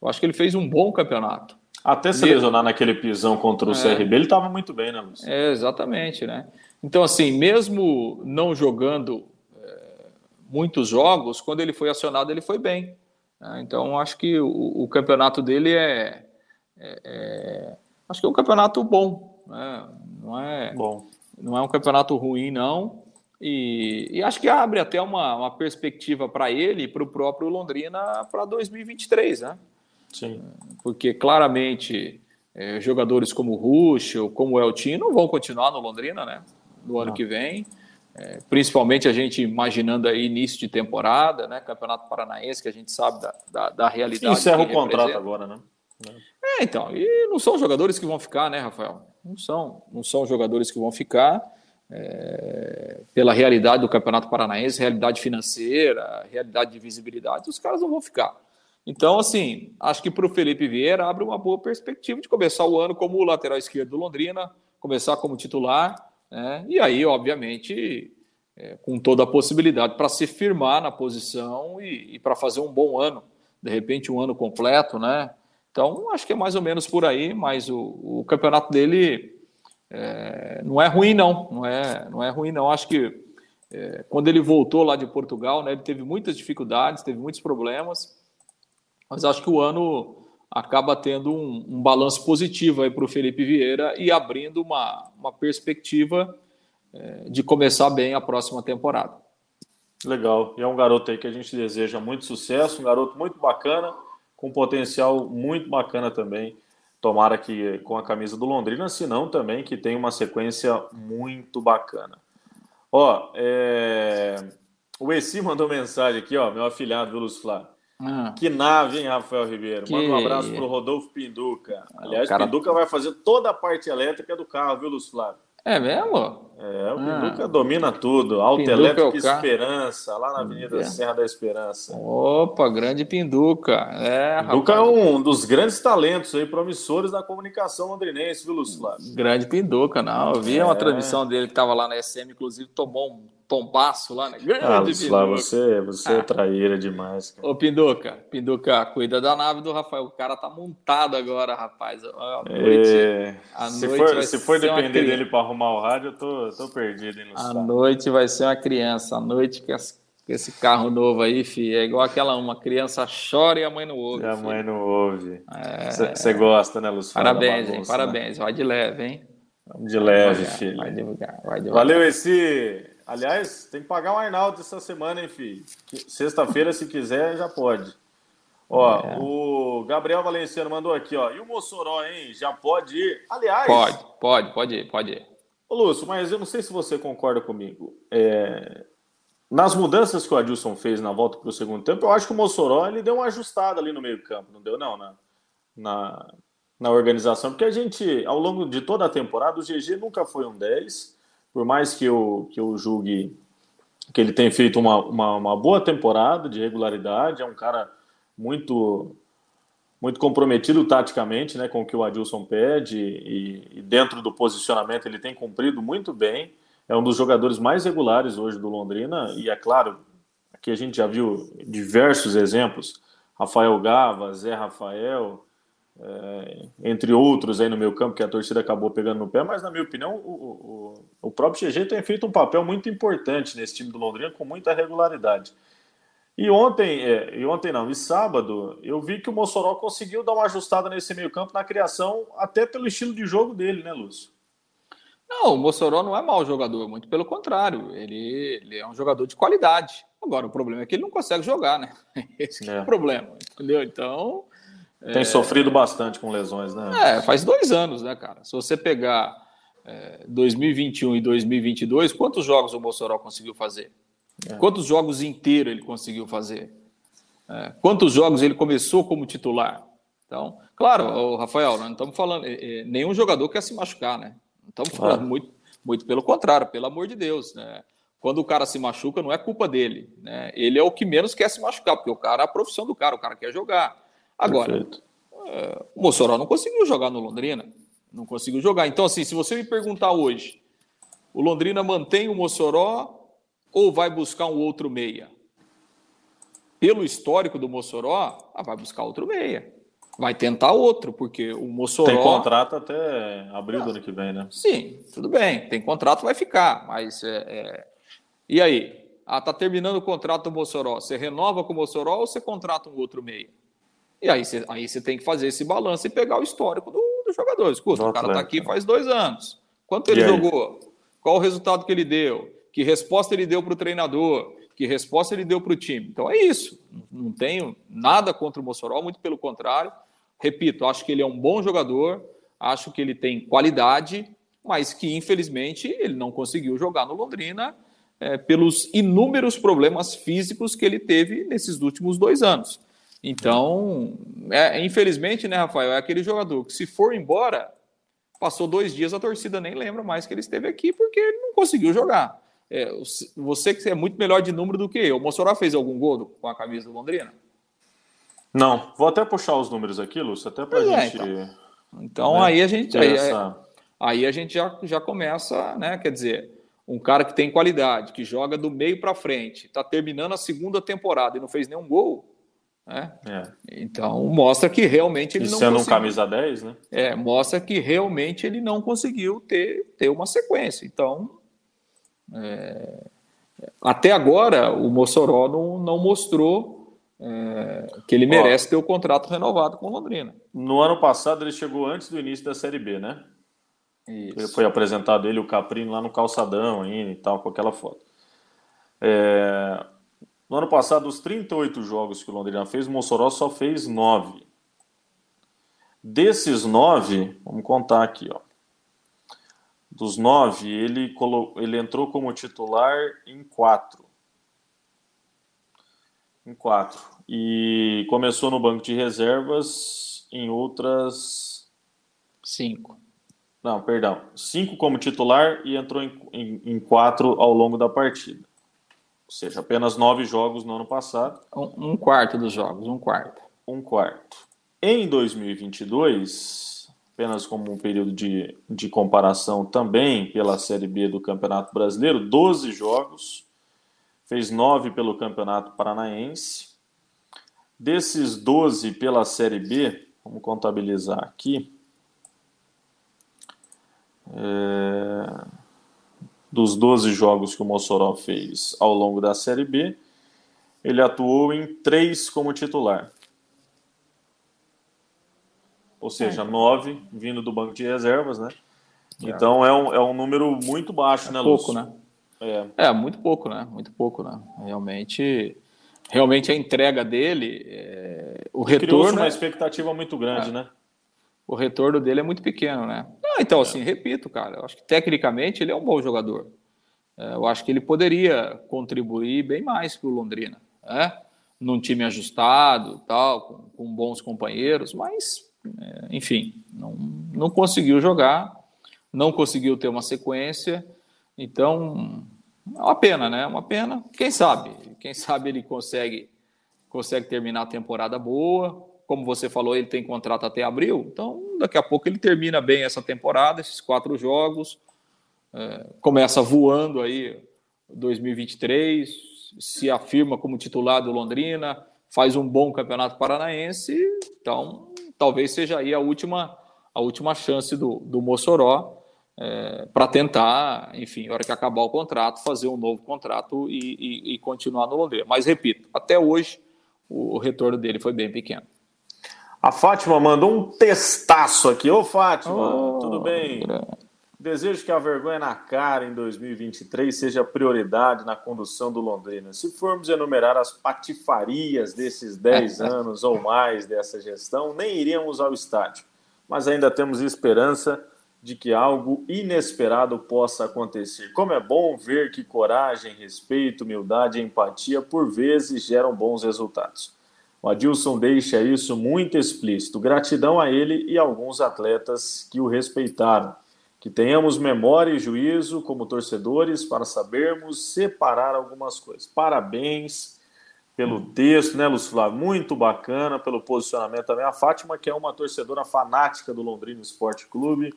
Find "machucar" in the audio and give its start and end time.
273.74-274.18, 281.60-281.96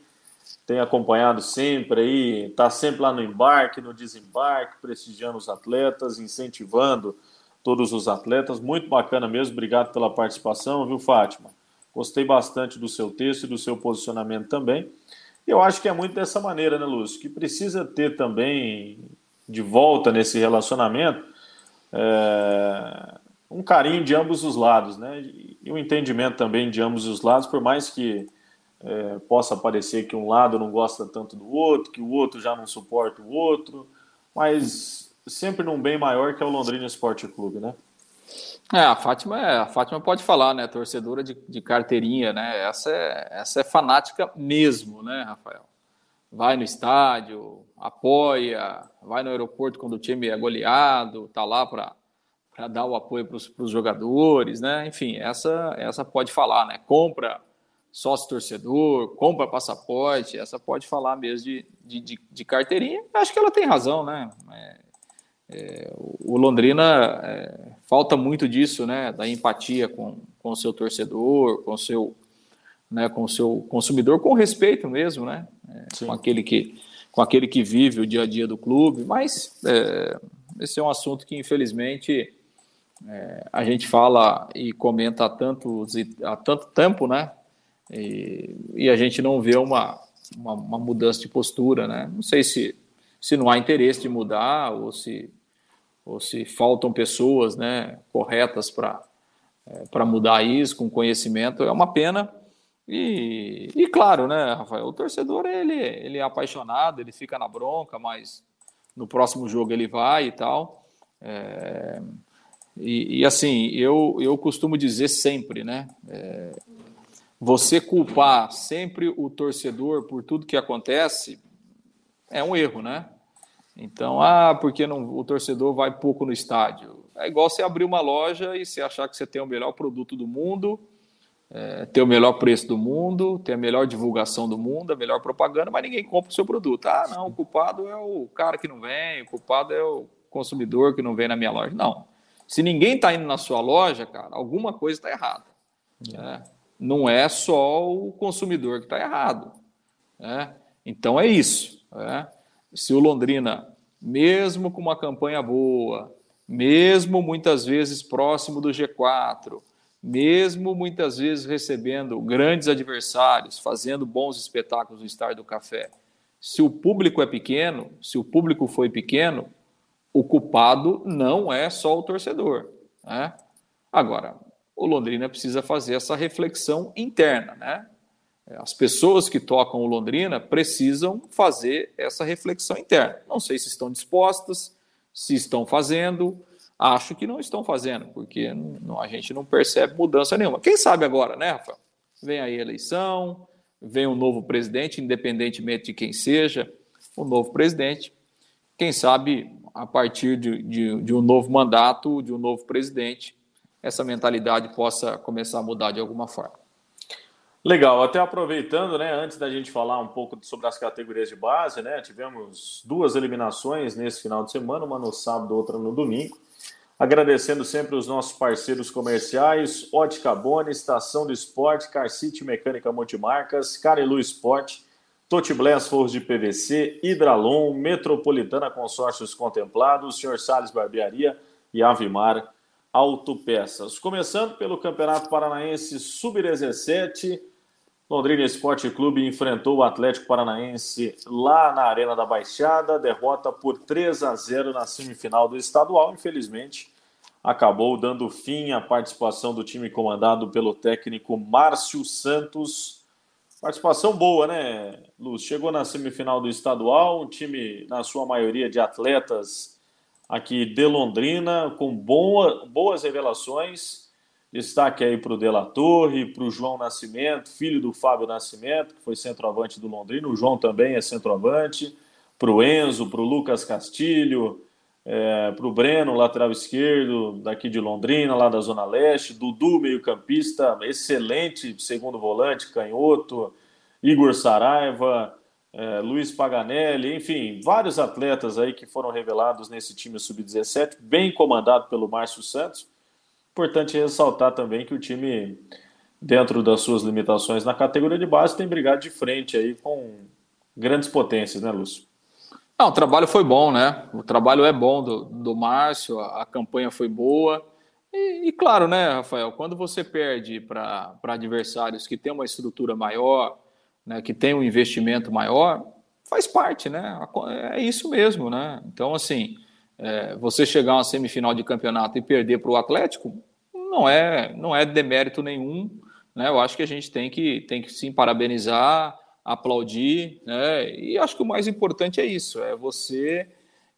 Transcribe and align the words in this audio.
tem 0.68 0.80
acompanhado 0.80 1.41
sempre 1.41 2.02
aí, 2.02 2.46
está 2.52 2.70
sempre 2.70 3.02
lá 3.02 3.12
no 3.12 3.24
embarque, 3.24 3.82
no 3.82 3.91
desembarque, 3.91 4.78
prestigiando 4.80 5.39
os 5.39 5.50
atletas, 5.50 6.20
incentivando 6.20 7.18
todos 7.63 7.91
os 7.91 8.08
atletas. 8.08 8.60
Muito 8.60 8.88
bacana 8.88 9.28
mesmo, 9.28 9.54
obrigado 9.54 9.91
pela 9.91 10.13
participação, 10.13 10.86
viu, 10.86 11.00
Fátima? 11.00 11.50
Gostei 11.91 12.24
bastante 12.24 12.78
do 12.78 12.88
seu 12.88 13.10
texto 13.10 13.46
e 13.46 13.48
do 13.48 13.58
seu 13.58 13.76
posicionamento 13.76 14.48
também. 14.48 14.94
Eu 15.47 15.62
acho 15.62 15.81
que 15.81 15.88
é 15.88 15.93
muito 15.93 16.15
dessa 16.15 16.39
maneira, 16.39 16.79
né, 16.79 16.86
Lúcio? 16.86 17.19
Que 17.19 17.29
precisa 17.29 17.86
ter 17.86 18.15
também 18.15 18.99
de 19.47 19.62
volta 19.62 20.12
nesse 20.12 20.39
relacionamento 20.39 21.23
é, 21.93 23.19
um 23.49 23.63
carinho 23.63 24.03
de 24.03 24.15
ambos 24.15 24.43
os 24.43 24.55
lados, 24.55 24.97
né? 24.97 25.21
E 25.21 25.71
um 25.71 25.77
entendimento 25.77 26.36
também 26.36 26.69
de 26.69 26.81
ambos 26.81 27.05
os 27.05 27.21
lados, 27.21 27.47
por 27.47 27.62
mais 27.62 27.89
que 27.89 28.27
é, 28.81 29.19
possa 29.29 29.55
parecer 29.55 30.08
que 30.08 30.15
um 30.15 30.27
lado 30.27 30.60
não 30.60 30.71
gosta 30.71 31.05
tanto 31.05 31.36
do 31.36 31.49
outro, 31.49 31.91
que 31.91 32.01
o 32.01 32.10
outro 32.10 32.41
já 32.41 32.55
não 32.55 32.67
suporta 32.67 33.21
o 33.21 33.29
outro, 33.29 33.88
mas 34.36 35.15
sempre 35.25 35.65
num 35.65 35.81
bem 35.81 35.97
maior 35.97 36.36
que 36.36 36.43
é 36.43 36.45
o 36.45 36.49
Londrina 36.49 36.86
Esporte 36.86 37.27
Clube, 37.27 37.60
né? 37.60 37.74
É, 38.74 38.80
a 38.80 38.95
Fátima, 38.95 39.39
é, 39.39 39.57
a 39.59 39.68
Fátima 39.68 40.01
pode 40.01 40.24
falar, 40.24 40.53
né? 40.53 40.68
Torcedora 40.68 41.24
de, 41.24 41.38
de 41.47 41.61
carteirinha, 41.61 42.34
né? 42.34 42.68
Essa 42.68 42.89
é, 42.89 43.28
essa 43.32 43.61
é 43.61 43.63
fanática 43.63 44.32
mesmo, 44.36 45.03
né, 45.03 45.24
Rafael? 45.24 45.66
Vai 46.32 46.57
no 46.57 46.63
estádio, 46.63 47.63
apoia, 47.78 48.84
vai 49.01 49.24
no 49.24 49.30
aeroporto 49.30 49.78
quando 49.78 49.93
o 49.93 49.99
time 49.99 50.28
é 50.28 50.38
goleado, 50.38 51.30
tá 51.30 51.45
lá 51.45 51.66
para 51.66 52.68
dar 52.68 52.86
o 52.86 52.95
apoio 52.95 53.26
para 53.26 53.63
os 53.63 53.70
jogadores, 53.70 54.59
né? 54.59 54.88
Enfim, 54.88 55.18
essa, 55.18 55.76
essa 55.78 56.03
pode 56.03 56.32
falar, 56.32 56.66
né? 56.66 56.80
Compra 56.88 57.39
sócio 57.91 58.28
torcedor, 58.28 59.16
compra 59.16 59.47
passaporte, 59.47 60.38
essa 60.38 60.59
pode 60.59 60.86
falar 60.86 61.16
mesmo 61.16 61.45
de, 61.45 61.66
de, 61.82 61.99
de, 62.01 62.20
de 62.30 62.45
carteirinha. 62.45 63.01
Acho 63.13 63.32
que 63.32 63.39
ela 63.39 63.51
tem 63.51 63.66
razão, 63.66 64.03
né? 64.03 64.30
É, 64.51 64.80
é, 65.50 65.93
o 65.98 66.38
Londrina 66.38 67.22
é, 67.24 67.70
falta 67.88 68.18
muito 68.18 68.48
disso, 68.48 68.86
né? 68.86 69.12
Da 69.12 69.28
empatia 69.28 69.88
com, 69.88 70.18
com 70.39 70.52
o 70.52 70.56
seu 70.56 70.74
torcedor, 70.74 71.64
com 71.64 71.74
o 71.74 71.78
seu, 71.78 72.16
né, 72.89 73.08
com 73.10 73.24
o 73.24 73.30
seu 73.30 73.66
consumidor, 73.70 74.20
com 74.20 74.34
respeito 74.34 74.89
mesmo, 74.89 75.26
né? 75.26 75.48
É, 75.70 76.06
com 76.06 76.12
aquele 76.12 76.43
que 76.43 76.80
com 77.16 77.22
aquele 77.22 77.48
que 77.48 77.64
vive 77.64 78.02
o 78.02 78.06
dia 78.06 78.24
a 78.24 78.26
dia 78.26 78.46
do 78.46 78.58
clube, 78.58 79.06
mas 79.06 79.58
é, 79.66 80.20
esse 80.60 80.82
é 80.82 80.84
um 80.84 80.89
assunto 80.89 81.26
que, 81.26 81.38
infelizmente, 81.38 82.34
é, 83.08 83.48
a 83.54 83.64
gente 83.64 83.88
fala 83.88 84.50
e 84.54 84.74
comenta 84.74 85.24
há, 85.24 85.30
tantos, 85.30 85.93
há 86.22 86.36
tanto 86.36 86.68
tempo, 86.68 87.08
né? 87.08 87.32
E, 87.89 88.54
e 88.76 88.89
a 88.89 88.98
gente 88.98 89.22
não 89.22 89.39
vê 89.41 89.56
uma, 89.56 89.98
uma, 90.36 90.54
uma, 90.56 90.78
mudança 90.78 91.22
de 91.22 91.30
postura, 91.30 91.88
né? 91.88 92.12
Não 92.14 92.22
sei 92.22 92.43
se, 92.43 92.76
se 93.26 93.36
não 93.36 93.49
há 93.49 93.57
interesse 93.57 94.01
de 94.01 94.07
mudar 94.07 94.71
ou 94.71 94.91
se, 94.91 95.34
ou 96.05 96.19
se 96.19 96.45
faltam 96.45 96.93
pessoas 96.93 97.55
né, 97.55 97.97
corretas 98.13 98.69
para 98.69 99.01
é, 99.65 100.03
mudar 100.05 100.43
isso 100.43 100.76
com 100.76 100.88
conhecimento. 100.88 101.63
É 101.63 101.71
uma 101.71 101.91
pena. 101.91 102.32
E, 102.88 103.71
e 103.76 103.88
claro, 103.88 104.28
né, 104.28 104.53
Rafael, 104.53 104.86
o 104.86 104.93
torcedor 104.93 105.47
ele, 105.47 105.73
ele 105.73 106.19
é 106.19 106.21
apaixonado, 106.21 107.01
ele 107.01 107.11
fica 107.11 107.39
na 107.39 107.47
bronca, 107.47 107.97
mas 107.97 108.43
no 108.95 109.07
próximo 109.07 109.49
jogo 109.49 109.73
ele 109.73 109.88
vai 109.88 110.28
e 110.28 110.32
tal. 110.32 110.86
É, 111.19 111.99
e, 112.78 113.21
e, 113.21 113.26
assim, 113.26 113.69
eu, 113.69 114.17
eu 114.19 114.38
costumo 114.38 114.78
dizer 114.78 115.07
sempre, 115.07 115.63
né? 115.63 115.88
É, 116.07 116.51
você 117.41 117.82
culpar 117.82 118.51
sempre 118.51 119.09
o 119.09 119.32
torcedor 119.32 120.03
por 120.03 120.21
tudo 120.21 120.45
que 120.45 120.55
acontece 120.55 121.43
é 122.30 122.43
um 122.43 122.55
erro, 122.55 122.84
né? 122.84 123.09
Então, 123.78 124.21
ah, 124.21 124.55
porque 124.55 124.88
não, 124.88 125.17
o 125.17 125.23
torcedor 125.23 125.73
vai 125.73 125.91
pouco 125.91 126.26
no 126.26 126.32
estádio? 126.32 127.05
É 127.17 127.28
igual 127.28 127.49
você 127.49 127.61
abrir 127.61 127.84
uma 127.84 128.01
loja 128.01 128.55
e 128.55 128.65
você 128.65 128.82
achar 128.82 129.07
que 129.07 129.15
você 129.15 129.28
tem 129.28 129.41
o 129.41 129.45
melhor 129.45 129.73
produto 129.73 130.15
do 130.15 130.28
mundo, 130.28 130.80
é, 131.49 131.86
ter 131.86 132.01
o 132.01 132.07
melhor 132.07 132.34
preço 132.34 132.67
do 132.67 132.78
mundo, 132.78 133.39
ter 133.39 133.53
a 133.53 133.57
melhor 133.57 133.86
divulgação 133.86 134.47
do 134.47 134.57
mundo, 134.57 134.93
a 134.93 134.95
melhor 134.95 135.21
propaganda, 135.21 135.69
mas 135.71 135.84
ninguém 135.84 136.03
compra 136.03 136.30
o 136.30 136.34
seu 136.34 136.45
produto. 136.45 136.86
Ah, 136.88 137.05
não, 137.09 137.28
o 137.28 137.34
culpado 137.34 137.88
é 137.88 137.95
o 137.95 138.28
cara 138.34 138.57
que 138.57 138.67
não 138.67 138.80
vem, 138.80 139.21
o 139.21 139.26
culpado 139.26 139.73
é 139.73 139.84
o 139.84 140.07
consumidor 140.30 140.95
que 140.95 141.01
não 141.01 141.15
vem 141.15 141.28
na 141.28 141.36
minha 141.36 141.51
loja. 141.51 141.73
Não. 141.76 142.05
Se 142.47 142.61
ninguém 142.61 142.95
está 142.95 143.13
indo 143.13 143.26
na 143.26 143.38
sua 143.38 143.59
loja, 143.59 144.05
cara, 144.05 144.30
alguma 144.32 144.73
coisa 144.73 144.99
está 144.99 145.09
errada. 145.09 145.45
Né? 146.11 146.43
Não 146.80 147.09
é 147.09 147.28
só 147.30 147.89
o 147.89 148.11
consumidor 148.11 148.80
que 148.80 148.86
está 148.86 148.99
errado. 148.99 149.51
Né? 150.19 150.53
Então 150.86 151.19
é 151.19 151.26
isso. 151.26 151.86
Né? 151.91 152.28
Se 152.76 152.93
o 152.93 152.99
Londrina, 152.99 153.73
mesmo 154.01 154.69
com 154.69 154.82
uma 154.82 154.97
campanha 154.97 155.41
boa, 155.41 156.13
mesmo 156.47 157.21
muitas 157.21 157.65
vezes 157.65 158.03
próximo 158.03 158.59
do 158.61 158.69
G4, 158.69 159.61
mesmo 160.03 160.76
muitas 160.76 161.17
vezes 161.17 161.45
recebendo 161.45 162.19
grandes 162.21 162.67
adversários, 162.67 163.57
fazendo 163.57 164.05
bons 164.05 164.38
espetáculos 164.38 164.99
no 164.99 165.07
Estádio 165.07 165.38
do 165.38 165.43
Café, 165.43 165.89
se 166.39 166.61
o 166.61 166.69
público 166.69 167.21
é 167.21 167.26
pequeno, 167.26 167.91
se 168.01 168.17
o 168.17 168.23
público 168.23 168.67
foi 168.67 168.89
pequeno, 168.89 169.49
o 170.13 170.23
culpado 170.23 171.01
não 171.05 171.51
é 171.51 171.69
só 171.69 171.97
o 171.97 172.03
torcedor. 172.03 172.69
Né? 173.03 173.34
Agora, 173.91 174.36
o 174.76 174.86
Londrina 174.86 175.28
precisa 175.28 175.61
fazer 175.61 175.95
essa 175.95 176.15
reflexão 176.15 176.93
interna. 176.95 177.55
Né? 177.55 177.88
As 178.48 178.74
pessoas 178.74 179.28
que 179.28 179.39
tocam 179.39 179.82
o 179.82 179.88
Londrina 179.88 180.39
precisam 180.39 181.22
fazer 181.32 181.93
essa 181.98 182.24
reflexão 182.24 182.78
interna. 182.78 183.20
Não 183.28 183.39
sei 183.39 183.58
se 183.58 183.68
estão 183.68 183.91
dispostas, 183.91 184.76
se 185.12 185.34
estão 185.34 185.66
fazendo. 185.66 186.38
Acho 186.78 187.16
que 187.16 187.26
não 187.26 187.39
estão 187.39 187.64
fazendo, 187.64 188.06
porque 188.08 188.54
não, 188.54 189.02
a 189.02 189.08
gente 189.08 189.34
não 189.34 189.43
percebe 189.43 189.96
mudança 189.98 190.38
nenhuma. 190.38 190.60
Quem 190.60 190.78
sabe 190.78 191.06
agora, 191.06 191.36
né, 191.36 191.52
Rafael? 191.52 191.80
Vem 192.22 192.39
aí 192.39 192.60
a 192.60 192.62
eleição, 192.62 193.48
vem 193.82 194.06
um 194.06 194.16
novo 194.16 194.43
presidente, 194.43 195.02
independentemente 195.02 195.86
de 195.86 195.93
quem 195.93 196.14
seja, 196.14 196.72
o 197.16 197.24
um 197.24 197.28
novo 197.28 197.52
presidente. 197.52 198.14
Quem 198.78 198.91
sabe 198.91 199.50
a 199.74 199.88
partir 199.88 200.38
de, 200.38 200.62
de, 200.62 201.02
de 201.02 201.14
um 201.14 201.22
novo 201.22 201.50
mandato, 201.50 202.22
de 202.22 202.34
um 202.34 202.38
novo 202.38 202.66
presidente, 202.66 203.36
essa 203.82 204.04
mentalidade 204.04 204.76
possa 204.76 205.18
começar 205.18 205.60
a 205.60 205.64
mudar 205.64 205.91
de 205.91 206.00
alguma 206.00 206.28
forma. 206.28 206.64
Legal, 207.68 208.03
até 208.03 208.20
aproveitando, 208.20 208.95
né, 208.95 209.11
antes 209.11 209.38
da 209.38 209.49
gente 209.49 209.72
falar 209.72 209.99
um 209.99 210.09
pouco 210.09 210.38
sobre 210.43 210.68
as 210.68 210.78
categorias 210.78 211.30
de 211.30 211.36
base, 211.36 211.82
né, 211.82 211.99
tivemos 211.99 212.84
duas 212.86 213.16
eliminações 213.16 213.95
nesse 213.95 214.22
final 214.22 214.45
de 214.45 214.51
semana, 214.51 214.86
uma 214.86 214.99
no 214.99 215.11
sábado, 215.11 215.55
outra 215.55 215.76
no 215.76 215.91
domingo. 215.91 216.38
Agradecendo 216.99 217.66
sempre 217.66 217.95
os 217.95 218.05
nossos 218.05 218.38
parceiros 218.38 218.91
comerciais, 218.91 219.91
Ótica 219.91 220.36
Boni, 220.36 220.70
Estação 220.70 221.26
do 221.26 221.34
Esporte, 221.34 221.89
Car 221.89 222.07
City 222.07 222.43
Mecânica 222.43 222.91
Multimarcas, 222.91 223.78
Carilu 223.78 224.20
Esporte, 224.20 224.86
Totiblés 225.28 225.88
Forros 225.88 226.11
de 226.11 226.22
PVC, 226.22 226.99
Hidralon, 227.01 227.74
Metropolitana 227.74 228.70
Consórcios 228.70 229.34
Contemplados, 229.34 230.18
Sr. 230.20 230.38
Salles 230.38 230.70
Barbearia 230.70 231.36
e 231.74 231.82
Avimar 231.82 232.47
Autopeças. 232.93 233.97
Começando 233.97 234.55
pelo 234.55 234.78
Campeonato 234.78 235.32
Paranaense 235.32 235.99
Sub-17, 235.99 237.41
Londrina 238.10 238.43
Esporte 238.43 238.89
Clube 238.89 239.26
enfrentou 239.26 239.78
o 239.78 239.84
Atlético 239.84 240.28
Paranaense 240.28 241.16
lá 241.26 241.74
na 241.74 241.84
Arena 241.84 242.16
da 242.16 242.26
Baixada, 242.26 242.99
derrota 242.99 243.51
por 243.51 243.80
3 243.80 244.24
a 244.24 244.36
0 244.36 244.74
na 244.74 244.86
semifinal 244.86 245.47
do 245.47 245.58
estadual. 245.58 246.14
Infelizmente, 246.14 246.93
acabou 247.43 247.97
dando 247.97 248.30
fim 248.30 248.72
à 248.72 248.80
participação 248.80 249.53
do 249.53 249.64
time 249.64 249.89
comandado 249.89 250.49
pelo 250.49 250.74
técnico 250.74 251.36
Márcio 251.38 252.06
Santos 252.06 253.06
Participação 253.66 254.16
boa, 254.16 254.45
né, 254.45 254.99
Luz? 255.20 255.41
Chegou 255.41 255.72
na 255.72 255.84
semifinal 255.84 256.39
do 256.39 256.47
estadual, 256.47 257.24
um 257.24 257.28
time, 257.28 257.88
na 257.89 258.03
sua 258.03 258.24
maioria, 258.24 258.70
de 258.70 258.80
atletas 258.80 259.80
aqui 260.30 260.66
de 260.66 260.86
Londrina, 260.86 261.74
com 261.76 261.95
boa, 261.95 262.68
boas 262.68 263.01
revelações. 263.01 264.05
Destaque 264.52 265.04
aí 265.04 265.18
para 265.18 265.34
o 265.34 265.38
Dela 265.38 265.66
Torre, 265.66 266.26
para 266.26 266.43
o 266.43 266.52
João 266.52 266.78
Nascimento, 266.78 267.50
filho 267.50 267.82
do 267.82 267.91
Fábio 267.91 268.26
Nascimento, 268.26 268.96
que 268.96 269.02
foi 269.02 269.16
centroavante 269.16 269.80
do 269.80 269.88
Londrina. 269.88 270.28
O 270.28 270.36
João 270.36 270.58
também 270.58 270.96
é 270.96 271.02
centroavante. 271.02 271.98
Para 272.38 272.52
o 272.52 272.64
Enzo, 272.64 273.10
para 273.10 273.22
o 273.22 273.24
Lucas 273.24 273.64
Castilho, 273.66 274.62
é, 275.06 275.52
para 275.52 275.68
o 275.68 275.72
Breno, 275.72 276.16
lateral 276.16 276.52
esquerdo, 276.52 277.34
daqui 277.43 277.70
de 277.70 277.80
Londrina, 277.80 278.36
lá 278.36 278.50
da 278.50 278.60
Zona 278.60 278.84
Leste, 278.84 279.34
Dudu, 279.34 279.80
meio-campista, 279.80 280.78
excelente 280.82 281.80
segundo 281.80 282.18
volante, 282.18 282.74
canhoto, 282.74 283.54
Igor 284.02 284.34
Saraiva, 284.34 285.38
é, 285.72 286.00
Luiz 286.00 286.32
Paganelli, 286.32 287.14
enfim, 287.16 287.60
vários 287.64 288.00
atletas 288.00 288.58
aí 288.58 288.74
que 288.74 288.86
foram 288.86 289.12
revelados 289.12 289.70
nesse 289.70 289.96
time 289.96 290.20
sub-17, 290.20 290.98
bem 291.00 291.32
comandado 291.32 291.88
pelo 291.88 292.08
Márcio 292.08 292.41
Santos. 292.41 292.88
Importante 293.56 293.97
ressaltar 293.97 294.51
também 294.51 294.86
que 294.86 294.93
o 294.93 294.99
time, 294.99 295.58
dentro 296.22 296.62
das 296.62 296.82
suas 296.82 297.03
limitações 297.03 297.64
na 297.64 297.74
categoria 297.74 298.20
de 298.20 298.26
base, 298.26 298.58
tem 298.58 298.68
brigado 298.68 298.99
de 298.99 299.10
frente 299.10 299.56
aí 299.56 299.76
com 299.76 300.26
grandes 300.76 301.08
potências, 301.08 301.64
né, 301.64 301.72
Lúcio? 301.72 302.03
Não, 302.78 302.89
o 302.89 302.91
trabalho 302.91 303.26
foi 303.26 303.45
bom, 303.45 303.72
né? 303.72 304.10
O 304.14 304.22
trabalho 304.24 304.66
é 304.66 304.74
bom 304.74 305.01
do, 305.01 305.24
do 305.24 305.56
Márcio, 305.56 306.20
a, 306.20 306.41
a 306.41 306.45
campanha 306.45 306.91
foi 306.91 307.08
boa. 307.08 307.66
E, 308.12 308.49
e, 308.49 308.51
claro, 308.51 308.89
né, 308.89 309.08
Rafael, 309.14 309.53
quando 309.53 309.74
você 309.74 310.03
perde 310.03 310.60
para 310.60 311.18
adversários 311.24 312.06
que 312.06 312.18
têm 312.18 312.34
uma 312.34 312.43
estrutura 312.43 312.93
maior, 312.93 313.58
né, 314.06 314.22
que 314.22 314.34
tem 314.34 314.53
um 314.53 314.62
investimento 314.62 315.32
maior, 315.32 315.82
faz 316.30 316.45
parte, 316.45 316.89
né? 316.89 317.18
É 317.72 317.82
isso 317.82 318.10
mesmo, 318.10 318.49
né? 318.49 318.82
Então, 318.86 319.16
assim, 319.16 319.56
é, 319.98 320.36
você 320.36 320.66
chegar 320.66 320.93
a 320.93 320.98
uma 320.98 321.04
semifinal 321.04 321.54
de 321.54 321.64
campeonato 321.64 322.18
e 322.18 322.22
perder 322.22 322.60
para 322.60 322.72
o 322.72 322.76
Atlético 322.76 323.38
não 323.74 324.08
é, 324.08 324.54
não 324.54 324.76
é 324.76 324.86
demérito 324.86 325.41
nenhum. 325.41 325.89
Né? 326.36 326.50
Eu 326.50 326.60
acho 326.60 326.76
que 326.76 326.84
a 326.84 326.88
gente 326.88 327.10
tem 327.12 327.30
que, 327.30 327.62
tem 327.62 327.82
que 327.82 327.91
sim 327.91 328.12
parabenizar 328.12 329.18
aplaudir, 329.46 330.41
né? 330.43 330.89
E 330.98 331.20
acho 331.20 331.38
que 331.38 331.43
o 331.43 331.46
mais 331.46 331.68
importante 331.68 332.20
é 332.20 332.26
isso, 332.26 332.62
é 332.64 332.76
você 332.76 333.48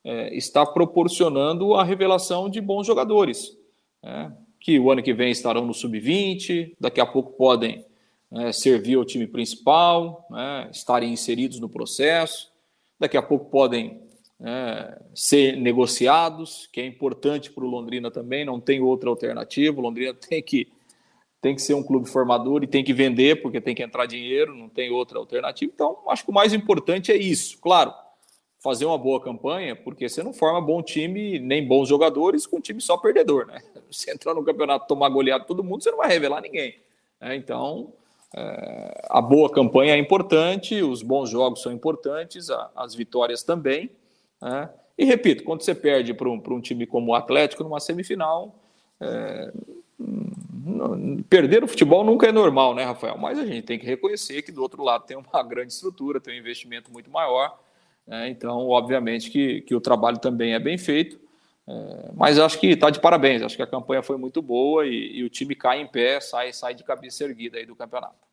é, 0.04 0.36
estar 0.36 0.66
proporcionando 0.66 1.74
a 1.74 1.86
revelação 1.86 2.50
de 2.50 2.60
bons 2.60 2.86
jogadores, 2.86 3.58
né? 4.04 4.36
que 4.60 4.78
o 4.78 4.92
ano 4.92 5.02
que 5.02 5.14
vem 5.14 5.32
estarão 5.32 5.66
no 5.66 5.74
sub-20, 5.74 6.76
daqui 6.78 7.00
a 7.00 7.06
pouco 7.06 7.32
podem 7.38 7.86
né, 8.30 8.52
servir 8.52 8.96
ao 8.96 9.06
time 9.06 9.26
principal, 9.26 10.28
né, 10.30 10.68
estarem 10.72 11.14
inseridos 11.14 11.60
no 11.60 11.70
processo, 11.70 12.52
daqui 13.00 13.16
a 13.16 13.22
pouco 13.22 13.46
podem 13.46 14.02
é, 14.42 15.02
ser 15.16 15.58
negociados, 15.58 16.68
que 16.72 16.80
é 16.80 16.86
importante 16.86 17.52
para 17.52 17.64
o 17.64 17.70
Londrina 17.70 18.12
também, 18.12 18.46
não 18.46 18.60
tem 18.60 18.82
outra 18.82 19.10
alternativa, 19.10 19.78
o 19.78 19.82
Londrina 19.82 20.14
tem 20.28 20.42
que 20.42 20.68
tem 21.40 21.54
que 21.54 21.62
ser 21.62 21.76
um 21.76 21.84
clube 21.84 22.10
formador 22.10 22.64
e 22.64 22.68
tem 22.68 22.84
que 22.84 22.92
vender, 22.92 23.42
porque 23.42 23.62
tem 23.62 23.76
que 23.76 23.84
entrar 23.84 24.08
dinheiro, 24.08 24.56
não 24.56 24.68
tem 24.68 24.90
outra 24.90 25.20
alternativa. 25.20 25.72
Então, 25.72 25.98
acho 26.10 26.26
que 26.26 26.32
o 26.32 26.34
mais 26.34 26.52
importante 26.52 27.12
é 27.12 27.16
isso. 27.16 27.60
Claro, 27.60 27.94
fazer 28.60 28.86
uma 28.86 28.98
boa 28.98 29.22
campanha, 29.22 29.76
porque 29.76 30.10
você 30.10 30.24
não 30.24 30.34
forma 30.34 30.60
bom 30.60 30.82
time, 30.82 31.40
nem 31.40 31.66
bons 31.66 31.88
jogadores 31.88 32.48
com 32.48 32.58
um 32.58 32.60
time 32.60 32.82
só 32.82 32.98
perdedor, 32.98 33.46
né? 33.46 33.62
Você 33.90 34.12
entrar 34.12 34.34
no 34.34 34.44
campeonato 34.44 34.88
tomar 34.88 35.08
goleado 35.08 35.46
todo 35.46 35.64
mundo, 35.64 35.82
você 35.82 35.90
não 35.90 36.00
vai 36.00 36.10
revelar 36.10 36.42
ninguém. 36.42 36.76
Né? 37.22 37.36
Então, 37.36 37.94
É, 38.36 39.08
a 39.10 39.22
boa 39.22 39.50
campanha 39.50 39.96
é 39.96 39.98
importante, 39.98 40.82
os 40.82 41.02
bons 41.02 41.30
jogos 41.30 41.62
são 41.62 41.72
importantes, 41.72 42.50
a, 42.50 42.70
as 42.76 42.94
vitórias 42.94 43.42
também. 43.42 43.90
Né? 44.42 44.70
E 44.98 45.06
repito, 45.06 45.44
quando 45.44 45.62
você 45.62 45.76
perde 45.76 46.14
para 46.14 46.30
um, 46.30 46.42
um 46.50 46.62
time 46.62 46.86
como 46.86 47.12
o 47.12 47.16
Atlético 47.16 47.64
numa 47.64 47.80
semifinal, 47.80 48.56
é, 49.00 49.52
perder 51.30 51.64
o 51.64 51.68
futebol 51.68 52.04
nunca 52.04 52.28
é 52.28 52.32
normal, 52.32 52.74
né, 52.74 52.84
Rafael? 52.84 53.18
Mas 53.18 53.38
a 53.38 53.46
gente 53.46 53.64
tem 53.64 53.80
que 53.80 53.86
reconhecer 53.86 54.42
que 54.42 54.52
do 54.52 54.62
outro 54.62 54.84
lado 54.84 55.06
tem 55.06 55.18
uma 55.18 55.44
grande 55.44 55.74
estrutura, 55.74 56.20
tem 56.20 56.36
um 56.36 56.40
investimento 56.40 56.92
muito 56.92 57.10
maior. 57.12 57.60
Né? 58.06 58.30
Então, 58.30 58.68
obviamente 58.70 59.30
que, 59.30 59.62
que 59.62 59.76
o 59.76 59.82
trabalho 59.82 60.18
também 60.18 60.54
é 60.54 60.60
bem 60.60 60.78
feito. 60.78 61.20
É, 61.68 62.12
mas 62.16 62.40
acho 62.40 62.60
que 62.60 62.68
está 62.68 62.90
de 62.90 63.00
parabéns. 63.00 63.42
Acho 63.42 63.56
que 63.56 63.62
a 63.62 63.68
campanha 63.68 64.02
foi 64.02 64.18
muito 64.18 64.42
boa 64.42 64.86
e, 64.88 65.18
e, 65.18 65.24
o 65.24 65.30
time 65.30 65.54
cai 65.54 65.82
em 65.82 65.88
pé, 65.88 66.20
sai, 66.20 66.54
sai 66.54 66.74
de 66.74 66.84
cabeça 66.84 67.24
erguida 67.24 67.58
aí 67.58 67.66
do 67.66 67.76
campeonato. 67.76 68.27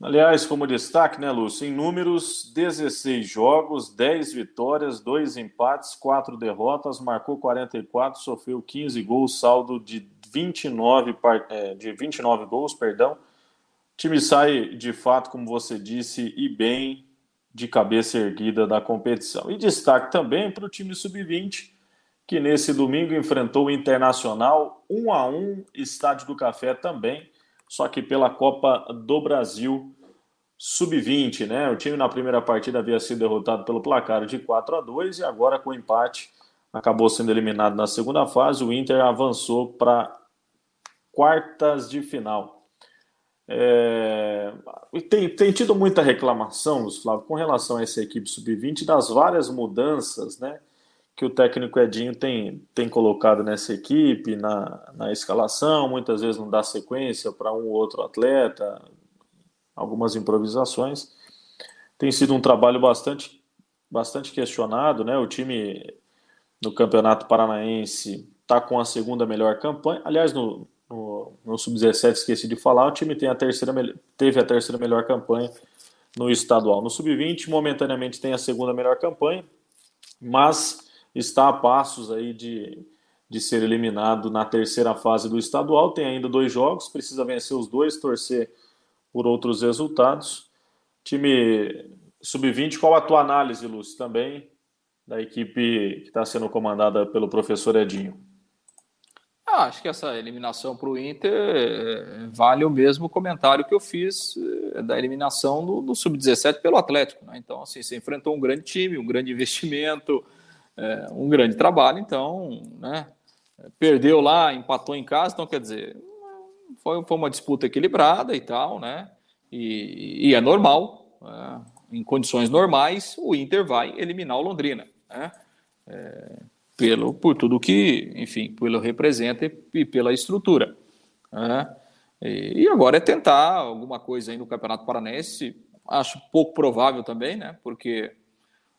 Aliás, 0.00 0.46
como 0.46 0.64
destaque, 0.64 1.20
né, 1.20 1.28
Lúcio? 1.32 1.66
Em 1.66 1.72
números, 1.72 2.52
16 2.54 3.28
jogos, 3.28 3.92
10 3.92 4.32
vitórias, 4.32 5.00
2 5.00 5.36
empates, 5.36 5.96
4 5.96 6.36
derrotas, 6.36 7.00
marcou 7.00 7.36
44, 7.36 8.20
sofreu 8.20 8.62
15 8.62 9.02
gols, 9.02 9.40
saldo 9.40 9.80
de 9.80 10.08
29, 10.32 11.16
é, 11.48 11.74
de 11.74 11.92
29 11.92 12.46
gols, 12.46 12.74
perdão. 12.74 13.14
O 13.14 13.16
time 13.96 14.20
sai, 14.20 14.68
de 14.76 14.92
fato, 14.92 15.30
como 15.30 15.44
você 15.44 15.76
disse, 15.76 16.32
e 16.36 16.48
bem 16.48 17.04
de 17.52 17.66
cabeça 17.66 18.18
erguida 18.18 18.68
da 18.68 18.80
competição. 18.80 19.50
E 19.50 19.58
destaque 19.58 20.12
também 20.12 20.48
para 20.48 20.64
o 20.64 20.68
time 20.68 20.94
sub-20, 20.94 21.72
que 22.24 22.38
nesse 22.38 22.72
domingo 22.72 23.14
enfrentou 23.14 23.66
o 23.66 23.70
Internacional 23.70 24.84
1 24.88 25.12
a 25.12 25.26
1 25.26 25.64
Estádio 25.74 26.28
do 26.28 26.36
Café 26.36 26.72
também, 26.72 27.28
só 27.68 27.86
que 27.88 28.02
pela 28.02 28.30
Copa 28.30 28.86
do 28.92 29.20
Brasil 29.20 29.94
sub-20, 30.58 31.46
né? 31.46 31.70
O 31.70 31.76
time 31.76 31.96
na 31.96 32.08
primeira 32.08 32.42
partida 32.42 32.80
havia 32.80 32.98
sido 32.98 33.20
derrotado 33.20 33.64
pelo 33.64 33.80
placar 33.80 34.26
de 34.26 34.38
4 34.38 34.76
a 34.76 34.80
2 34.80 35.20
e 35.20 35.24
agora 35.24 35.58
com 35.58 35.72
empate 35.72 36.30
acabou 36.72 37.08
sendo 37.08 37.30
eliminado 37.30 37.76
na 37.76 37.86
segunda 37.86 38.26
fase. 38.26 38.64
O 38.64 38.72
Inter 38.72 39.00
avançou 39.00 39.72
para 39.74 40.12
quartas 41.12 41.88
de 41.88 42.02
final. 42.02 42.66
É... 43.46 44.52
Tem, 45.08 45.34
tem 45.34 45.52
tido 45.52 45.74
muita 45.74 46.02
reclamação, 46.02 46.90
Flávio, 46.90 47.24
com 47.26 47.34
relação 47.34 47.76
a 47.76 47.82
essa 47.82 48.02
equipe 48.02 48.28
sub-20 48.28 48.84
das 48.84 49.08
várias 49.08 49.48
mudanças 49.48 50.38
né, 50.38 50.60
que 51.18 51.24
o 51.24 51.30
técnico 51.30 51.80
Edinho 51.80 52.14
tem, 52.14 52.64
tem 52.72 52.88
colocado 52.88 53.42
nessa 53.42 53.74
equipe, 53.74 54.36
na, 54.36 54.92
na 54.94 55.10
escalação, 55.10 55.88
muitas 55.88 56.20
vezes 56.20 56.40
não 56.40 56.48
dá 56.48 56.62
sequência 56.62 57.32
para 57.32 57.52
um 57.52 57.66
ou 57.66 57.72
outro 57.72 58.02
atleta, 58.02 58.80
algumas 59.74 60.14
improvisações. 60.14 61.12
Tem 61.98 62.12
sido 62.12 62.32
um 62.32 62.40
trabalho 62.40 62.78
bastante, 62.78 63.42
bastante 63.90 64.30
questionado, 64.30 65.04
né? 65.04 65.18
O 65.18 65.26
time 65.26 65.92
no 66.62 66.72
Campeonato 66.72 67.26
Paranaense 67.26 68.32
está 68.42 68.60
com 68.60 68.78
a 68.78 68.84
segunda 68.84 69.26
melhor 69.26 69.58
campanha. 69.58 70.00
Aliás, 70.04 70.32
no, 70.32 70.68
no, 70.88 71.32
no 71.44 71.58
Sub-17, 71.58 72.12
esqueci 72.12 72.46
de 72.46 72.54
falar, 72.54 72.86
o 72.86 72.92
time 72.92 73.16
tem 73.16 73.28
a 73.28 73.34
terceira, 73.34 73.74
teve 74.16 74.38
a 74.38 74.44
terceira 74.44 74.78
melhor 74.78 75.04
campanha 75.04 75.50
no 76.16 76.30
estadual. 76.30 76.80
No 76.80 76.88
Sub-20, 76.88 77.48
momentaneamente 77.48 78.20
tem 78.20 78.32
a 78.32 78.38
segunda 78.38 78.72
melhor 78.72 79.00
campanha, 79.00 79.44
mas 80.20 80.86
está 81.14 81.48
a 81.48 81.52
passos 81.52 82.10
aí 82.10 82.32
de, 82.32 82.86
de 83.28 83.40
ser 83.40 83.62
eliminado 83.62 84.30
na 84.30 84.44
terceira 84.44 84.94
fase 84.94 85.28
do 85.28 85.38
estadual. 85.38 85.92
Tem 85.92 86.06
ainda 86.06 86.28
dois 86.28 86.52
jogos, 86.52 86.88
precisa 86.88 87.24
vencer 87.24 87.56
os 87.56 87.68
dois, 87.68 87.96
torcer 87.98 88.50
por 89.12 89.26
outros 89.26 89.62
resultados. 89.62 90.50
Time 91.04 91.90
Sub-20, 92.20 92.78
qual 92.78 92.94
a 92.94 93.00
tua 93.00 93.20
análise, 93.20 93.66
Lúcio, 93.66 93.96
também 93.96 94.50
da 95.06 95.20
equipe 95.20 96.00
que 96.02 96.08
está 96.08 96.24
sendo 96.24 96.48
comandada 96.50 97.06
pelo 97.06 97.28
professor 97.28 97.74
Edinho? 97.76 98.28
Ah, 99.46 99.64
acho 99.64 99.80
que 99.80 99.88
essa 99.88 100.14
eliminação 100.14 100.76
para 100.76 100.90
o 100.90 100.98
Inter 100.98 101.32
é, 101.32 102.28
vale 102.30 102.64
o 102.66 102.70
mesmo 102.70 103.08
comentário 103.08 103.64
que 103.64 103.74
eu 103.74 103.80
fiz 103.80 104.34
é, 104.74 104.82
da 104.82 104.98
eliminação 104.98 105.64
do, 105.64 105.80
do 105.80 105.94
Sub-17 105.94 106.60
pelo 106.60 106.76
Atlético. 106.76 107.24
Né? 107.24 107.38
Então, 107.38 107.62
assim, 107.62 107.82
você 107.82 107.96
enfrentou 107.96 108.36
um 108.36 108.40
grande 108.40 108.62
time, 108.62 108.98
um 108.98 109.06
grande 109.06 109.32
investimento, 109.32 110.22
é, 110.78 111.06
um 111.10 111.28
grande 111.28 111.56
trabalho, 111.56 111.98
então, 111.98 112.62
né? 112.78 113.08
Perdeu 113.78 114.20
lá, 114.20 114.54
empatou 114.54 114.94
em 114.94 115.02
casa, 115.02 115.34
então 115.34 115.46
quer 115.46 115.58
dizer, 115.58 115.96
foi, 116.82 117.02
foi 117.04 117.16
uma 117.16 117.28
disputa 117.28 117.66
equilibrada 117.66 118.34
e 118.36 118.40
tal, 118.40 118.78
né? 118.78 119.10
E, 119.50 120.28
e 120.28 120.34
é 120.34 120.40
normal, 120.40 121.18
é, 121.22 121.96
em 121.98 122.04
condições 122.04 122.48
normais, 122.48 123.16
o 123.18 123.34
Inter 123.34 123.66
vai 123.66 123.92
eliminar 123.98 124.38
o 124.38 124.42
Londrina, 124.42 124.86
né? 125.08 125.32
É, 125.88 126.42
pelo, 126.76 127.12
por 127.12 127.34
tudo 127.34 127.58
que, 127.58 128.12
enfim, 128.14 128.52
pelo 128.52 128.78
representa 128.78 129.50
e 129.74 129.84
pela 129.84 130.12
estrutura. 130.12 130.76
Né? 131.32 131.76
E, 132.22 132.62
e, 132.62 132.68
agora 132.68 132.98
é 132.98 133.00
tentar 133.00 133.54
alguma 133.54 133.98
coisa 133.98 134.30
aí 134.30 134.38
no 134.38 134.46
Campeonato 134.46 134.86
Paranense, 134.86 135.56
acho 135.88 136.20
pouco 136.30 136.54
provável 136.54 137.02
também, 137.02 137.36
né? 137.36 137.58
Porque 137.64 138.14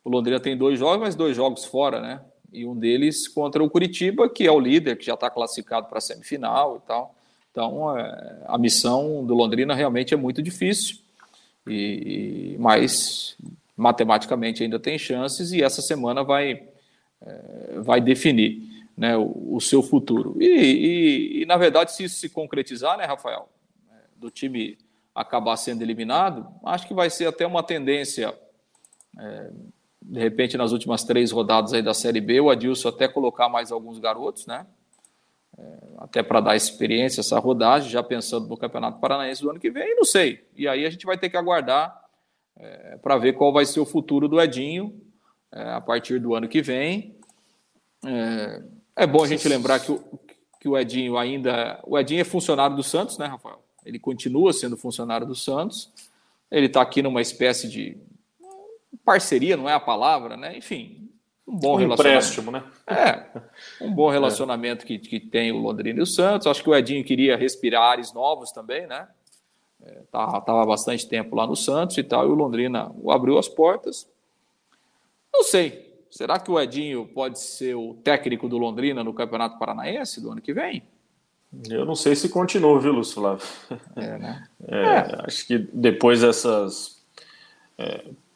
o 0.04 0.10
Londrina 0.10 0.39
tem 0.39 0.58
dois 0.58 0.80
jogos, 0.80 1.00
mas 1.00 1.16
dois 1.16 1.36
jogos 1.36 1.66
fora, 1.66 2.02
né? 2.02 2.22
E 2.52 2.66
um 2.66 2.76
deles 2.76 3.28
contra 3.28 3.64
o 3.64 3.70
Curitiba, 3.70 4.28
que 4.30 4.45
é 4.47 4.52
o 4.52 4.60
líder, 4.60 4.97
que 4.97 5.06
já 5.06 5.14
está 5.14 5.30
classificado 5.30 5.88
para 5.88 6.00
a 6.00 6.02
semifinal 6.02 6.78
e 6.78 6.88
tal. 6.88 7.16
Então, 7.52 7.97
é, 7.97 8.43
a 8.47 8.58
missão 8.58 9.26
do 9.26 9.34
Londrina 9.36 9.76
realmente 9.76 10.14
é 10.14 10.18
muito 10.18 10.41
difícil, 10.41 10.97
e, 11.68 12.56
mas 12.60 13.38
matematicamente 13.76 14.64
ainda 14.64 14.80
tem 14.80 14.97
chances, 14.97 15.52
e 15.52 15.62
essa 15.62 15.82
semana 15.82 16.24
vai 16.24 16.68
é, 17.22 17.80
vai 17.80 18.00
definir 18.00 18.62
né, 18.97 19.16
o, 19.18 19.56
o, 19.56 19.62
seu 19.62 19.82
futuro. 19.82 20.36
E, 20.39 20.45
e, 20.45 21.41
e, 21.41 21.45
na 21.45 21.58
verdade, 21.58 21.93
se 21.93 22.04
isso 22.04 22.16
se 22.18 22.30
concretizar, 22.30 22.97
né, 22.97 23.06
Rafael, 23.06 23.50
é, 23.89 23.95
do 24.18 24.30
time 24.30 24.78
acabar 25.14 25.58
sendo 25.58 25.82
eliminado, 25.82 26.47
acho 26.66 26.88
que 26.88 26.93
vai 26.93 27.10
ser 27.10 27.28
até 27.28 27.45
uma 27.45 27.64
tendência, 27.64 28.34
é, 29.18 29.52
de 30.02 30.20
repente, 30.20 30.58
nas 30.58 30.72
últimas 30.72 31.04
três 31.04 31.32
rodadas 31.32 31.74
aí 31.74 31.82
da 31.82 31.93
Série 31.93 32.22
B, 32.22 32.39
o 32.39 32.50
Adilson 32.50 32.89
até 32.89 33.08
colocar 33.08 33.50
mais 33.50 33.72
alguns 33.72 34.00
garotos, 34.00 34.45
né? 34.47 34.66
É, 35.58 35.64
até 35.97 36.24
para 36.24 36.39
dar 36.39 36.56
experiência 36.56 37.20
essa 37.20 37.38
rodagem, 37.38 37.89
já 37.89 38.02
pensando 38.02 38.47
no 38.47 38.58
Campeonato 38.58 39.00
Paranaense 39.00 39.41
do 39.41 39.50
ano 39.50 39.60
que 39.60 39.70
vem, 39.70 39.95
não 39.95 40.06
sei. 40.06 40.45
E 40.56 40.68
aí 40.68 40.86
a 40.86 40.89
gente 40.89 41.06
vai 41.06 41.18
ter 41.18 41.30
que 41.30 41.38
aguardar 41.38 42.06
é, 42.58 42.97
para 42.97 43.18
ver 43.18 43.34
qual 43.34 43.52
vai 43.52 43.66
ser 43.66 43.80
o 43.80 43.86
futuro 43.86 44.28
do 44.28 44.39
Edinho, 44.39 45.02
é, 45.52 45.72
a 45.72 45.82
partir 45.82 46.20
do 46.20 46.34
ano 46.34 46.47
que 46.47 46.62
vem. 46.62 47.16
É, 48.06 48.64
é 48.95 49.08
bom 49.08 49.24
a 49.24 49.28
gente 49.28 49.47
lembrar 49.47 49.80
que 49.80 49.91
o, 49.91 50.02
que 50.60 50.68
o 50.68 50.78
Edinho 50.78 51.18
ainda. 51.18 51.80
O 51.86 51.97
Edinho 51.97 52.22
é 52.22 52.26
funcionário 52.26 52.76
do 52.76 52.84
Santos, 52.84 53.18
né, 53.18 53.26
Rafael? 53.26 53.62
Ele 53.86 54.00
continua 54.00 54.54
sendo 54.54 54.78
funcionário 54.78 55.26
do 55.28 55.36
Santos. 55.36 55.91
Ele 56.52 56.66
está 56.66 56.82
aqui 56.82 57.02
numa 57.02 57.22
espécie 57.22 57.68
de 57.68 57.97
parceria, 59.04 59.58
não 59.58 59.70
é 59.70 59.74
a 59.74 59.80
palavra, 59.80 60.38
né? 60.38 60.58
Enfim, 60.58 61.10
um 61.48 61.56
bom 61.56 61.74
um 61.74 61.78
relacionamento. 61.78 62.26
Empréstimo, 62.26 62.52
né? 62.52 62.64
É, 62.88 63.26
um 63.82 63.92
bom 63.92 64.10
relacionamento 64.12 64.86
é. 64.86 64.88
que, 64.88 65.00
que 65.00 65.20
tem 65.20 65.52
o 65.52 65.58
Londrina 65.58 66.00
e 66.00 66.04
o 66.04 66.06
Santos. 66.06 66.48
Acho 66.48 66.64
que 66.64 66.70
o 66.70 66.76
Edinho 66.76 67.04
queria 67.04 67.36
respirar 67.36 67.84
ares 67.84 68.14
novos 68.14 68.52
também, 68.52 68.88
né? 68.88 69.08
Estava 70.04 70.38
é, 70.38 70.42
tava 70.42 70.66
bastante 70.66 71.08
tempo 71.08 71.36
lá 71.36 71.48
no 71.48 71.56
Santos 71.56 71.98
e 71.98 72.04
tal, 72.04 72.28
e 72.28 72.30
o 72.30 72.36
Londrina 72.36 72.94
abriu 73.10 73.38
as 73.38 73.48
portas. 73.48 74.08
Não 75.34 75.44
sei. 75.44 75.90
Será 76.10 76.40
que 76.40 76.52
o 76.52 76.60
Edinho 76.60 77.08
pode 77.08 77.40
ser 77.40 77.76
o 77.76 77.94
técnico 78.04 78.50
do 78.50 78.58
Londrina 78.58 79.04
no 79.04 79.14
Campeonato 79.14 79.60
Paranaense 79.60 80.20
do 80.20 80.32
ano 80.32 80.42
que 80.42 80.54
vem? 80.54 80.84
Eu 81.70 81.86
não 81.86 81.96
sei 81.96 82.16
se 82.16 82.30
continua, 82.30 82.80
viu, 82.80 82.94
Lúcio 82.94 83.16
Flávio? 83.16 83.46
É, 83.96 84.18
né? 84.18 84.48
É, 84.68 84.84
é. 84.84 85.26
Acho 85.26 85.48
que 85.48 85.58
depois 85.58 86.22
dessas. 86.22 87.02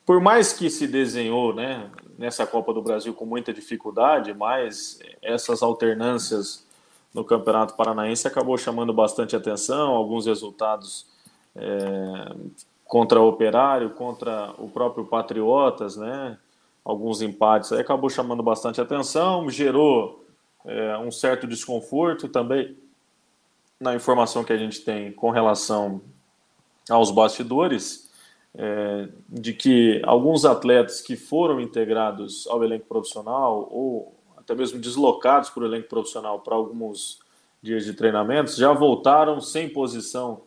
Por 0.05 0.19
mais 0.19 0.51
que 0.51 0.69
se 0.69 0.87
desenhou 0.87 1.53
né, 1.53 1.89
nessa 2.17 2.45
Copa 2.45 2.73
do 2.73 2.81
Brasil 2.81 3.13
com 3.13 3.25
muita 3.25 3.53
dificuldade, 3.53 4.33
mas 4.33 4.99
essas 5.21 5.63
alternâncias 5.63 6.65
no 7.13 7.23
Campeonato 7.23 7.75
Paranaense 7.75 8.27
acabou 8.27 8.57
chamando 8.57 8.91
bastante 8.91 9.35
atenção, 9.35 9.91
alguns 9.91 10.25
resultados 10.25 11.05
é, 11.55 12.35
contra 12.85 13.21
o 13.21 13.27
Operário, 13.27 13.91
contra 13.91 14.53
o 14.57 14.67
próprio 14.67 15.05
Patriotas, 15.05 15.95
né? 15.95 16.37
alguns 16.83 17.21
empates, 17.21 17.71
aí 17.71 17.79
acabou 17.79 18.09
chamando 18.09 18.43
bastante 18.43 18.81
atenção, 18.81 19.49
gerou 19.49 20.25
é, 20.65 20.97
um 20.97 21.11
certo 21.11 21.47
desconforto 21.47 22.27
também 22.27 22.77
na 23.79 23.95
informação 23.95 24.43
que 24.43 24.53
a 24.53 24.57
gente 24.57 24.81
tem 24.81 25.11
com 25.11 25.29
relação 25.29 26.01
aos 26.89 27.09
bastidores, 27.09 28.02
é, 28.55 29.07
de 29.27 29.53
que 29.53 30.01
alguns 30.05 30.45
atletas 30.45 31.01
que 31.01 31.15
foram 31.15 31.59
integrados 31.59 32.47
ao 32.47 32.63
elenco 32.63 32.85
profissional 32.85 33.67
ou 33.71 34.15
até 34.37 34.53
mesmo 34.53 34.79
deslocados 34.79 35.49
para 35.49 35.63
o 35.63 35.65
elenco 35.65 35.87
profissional 35.87 36.39
para 36.39 36.55
alguns 36.55 37.19
dias 37.61 37.85
de 37.85 37.93
treinamentos 37.93 38.55
já 38.55 38.71
voltaram 38.73 39.39
sem 39.41 39.69
posição 39.69 40.41